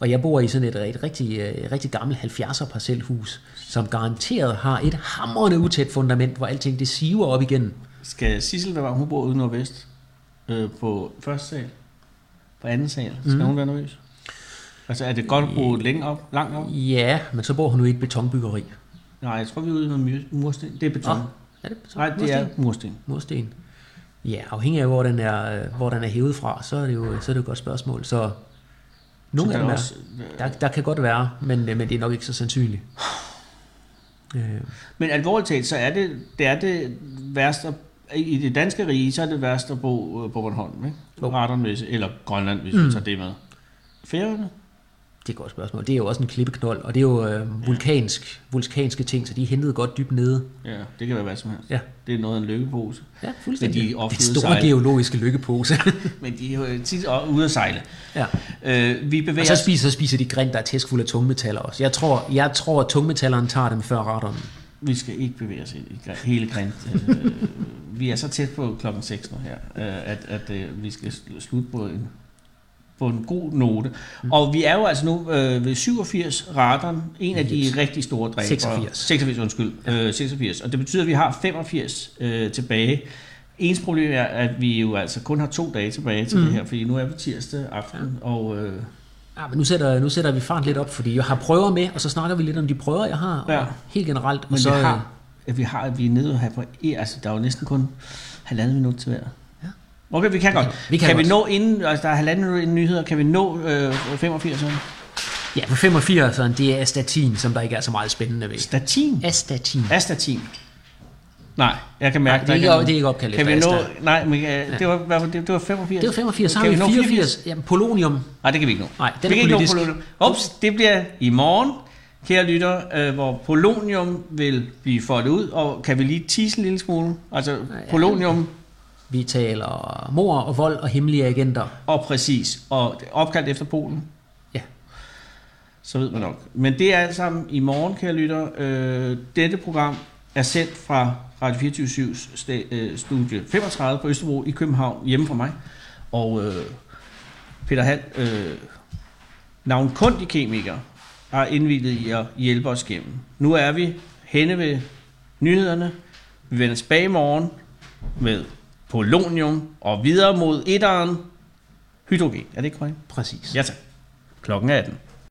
[0.00, 4.56] Og jeg bor i sådan et, et rigtig, øh, rigtig gammelt 70'er parcelhus, som garanteret
[4.56, 7.74] har et hamrende utæt fundament, hvor alting det siver op igennem.
[8.02, 8.96] Skal Sissel være varm?
[8.96, 9.86] Hun bor ude nordvest.
[10.48, 11.64] Øh, på første sal.
[12.60, 13.12] På anden sal.
[13.24, 13.44] Skal Mm.
[13.44, 13.98] hun være nervøs?
[14.88, 16.64] Altså er det godt at bruge længe op, langt op?
[16.70, 18.64] Ja, men så bor hun jo i et betonbyggeri.
[19.22, 20.68] Nej, jeg tror vi er ude i noget mursten.
[20.80, 21.16] Det er beton.
[21.16, 21.22] Åh,
[21.62, 22.00] er det beton?
[22.02, 22.92] Nej, det er mursten.
[23.06, 23.52] Mursten.
[24.24, 27.04] Ja, afhængig af, hvor den er, hvor den er hævet fra, så er det jo,
[27.20, 28.04] så er det jo et godt spørgsmål.
[28.04, 28.30] Så
[29.32, 29.94] nogle af der dem er også,
[30.38, 32.82] der, der kan godt være, men, øh, men det er nok ikke så sandsynligt.
[34.36, 34.42] Øh,
[34.98, 36.98] Men alvorligt talt, så er det, det er det
[37.34, 37.74] værste, at-
[38.14, 40.96] i det danske rige, så er det værste at bo øh, på Bornholm, ikke?
[41.22, 42.74] Radonmæssigt, eller Grønland, hvis.
[42.74, 42.86] Mm.
[42.86, 43.32] vi tager det med.
[44.04, 44.48] Færøerne?
[45.26, 45.86] Det er et godt spørgsmål.
[45.86, 49.34] Det er jo også en klippeknold, og det er jo øh, vulkansk, vulkanske ting, så
[49.34, 50.44] de er hentet godt dybt nede.
[50.64, 51.70] Ja, det kan være hvad som helst.
[51.70, 51.78] Ja.
[52.06, 53.02] Det er noget af en lykkepose.
[53.22, 53.82] Ja, Men fuldstændig.
[53.82, 54.66] de er er at store sejle.
[54.66, 55.74] geologiske lykkepose.
[56.22, 57.82] Men de er jo tit ude at sejle.
[58.14, 58.26] ja.
[58.64, 61.60] Øh, vi bevæger Og så spiser, så spiser de grind, der er tæskfuld af tungmetaller
[61.60, 61.82] også.
[61.82, 64.36] Jeg tror, jeg tror at tungmetallerne tager dem før radaren.
[64.80, 65.78] Vi skal ikke bevæge os i
[66.24, 66.74] hele Grint.
[67.08, 67.26] Øh,
[67.92, 69.54] vi er så tæt på klokken 6 nu her,
[69.86, 72.08] øh, at, at øh, vi skal sl- slutte på en,
[72.98, 73.90] på en god note.
[74.22, 74.32] Mm.
[74.32, 77.76] Og vi er jo altså nu øh, ved 87 radaren, en af de Yes.
[77.76, 78.46] rigtig store dræbere.
[78.46, 78.98] 86.
[78.98, 79.72] 86, undskyld.
[79.88, 80.60] Øh, 86.
[80.60, 83.02] Og det betyder, at vi har 85 øh, tilbage.
[83.58, 86.44] Ens problem er, at vi jo altså kun har to dage tilbage til mm.
[86.44, 88.26] det her, fordi nu er vi tirsdag aften, ja.
[88.28, 88.72] og øh,
[89.38, 91.88] Ja, men nu sætter, nu sætter vi fart lidt op, fordi jeg har prøver med,
[91.94, 93.58] og så snakker vi lidt om de prøver, jeg har, Ja.
[93.58, 94.50] og helt generelt.
[94.50, 95.06] men og så, vi har,
[95.46, 97.88] at vi har, vi er nede og have på, altså der er jo næsten kun
[98.42, 99.20] halvandet minut til hver.
[100.12, 100.16] Ja.
[100.16, 100.86] Okay, vi kan godt.
[100.90, 103.22] vi kan kan vi nå inden, altså der er halvandet minut inden nyheder, kan vi
[103.22, 104.70] nå øh, 85 år?
[105.56, 108.58] Ja, på 85'eren, det er statin, som der ikke er så meget spændende ved.
[108.58, 109.20] Statin?
[109.24, 109.82] Astatin.
[109.90, 110.40] Astatin?
[111.56, 113.54] Nej, jeg kan mærke, Nej, det, er ikke, der det er ikke opkaldt Kan vi
[113.54, 116.00] nå, nej, men øh, det var, det, det var 85.
[116.00, 117.38] Det var 85, så har Kan vi nå 84.
[117.46, 118.20] Jamen, polonium.
[118.42, 118.88] Nej, det kan vi ikke nå.
[118.98, 119.74] Nej, den vi er kan ikke politisk.
[119.74, 120.02] nå polonium.
[120.30, 121.72] Ups, det bliver i morgen,
[122.28, 126.64] kære lytter, øh, hvor polonium vil blive foldet ud, og kan vi lige tease en
[126.64, 127.14] lille smule?
[127.32, 127.56] Altså,
[127.90, 128.48] polonium
[129.08, 131.68] Vi taler mor og vold og hemmelige agenter.
[131.86, 134.04] og præcis, og opkaldt efter Polen.
[134.54, 134.60] Ja.
[135.82, 136.42] Så ved man nok.
[136.54, 138.48] Men det er alt sammen i morgen, kære lytter.
[138.58, 139.96] Øh, dette program
[140.34, 145.34] er sendt fra Radio 24-7's sta- øh, studie 35 på Østerbro i København, hjemme fra
[145.34, 145.52] mig.
[146.12, 146.54] Og øh,
[147.68, 148.50] Peter Hall, øh,
[149.64, 150.76] navnkundig kemiker,
[151.30, 153.12] har indvildet i at hjælpe os gennem.
[153.38, 153.94] Nu er vi
[154.24, 154.78] henne ved
[155.40, 155.92] nyhederne.
[156.50, 157.50] Vi vender tilbage i morgen
[158.20, 158.44] med
[158.88, 161.16] polonium og videre mod etteren
[162.08, 162.46] hydrogen.
[162.54, 162.96] Er det ikke korrekt?
[163.08, 163.54] Præcis.
[163.54, 163.76] Ja tak.
[164.42, 164.98] Klokken er 18.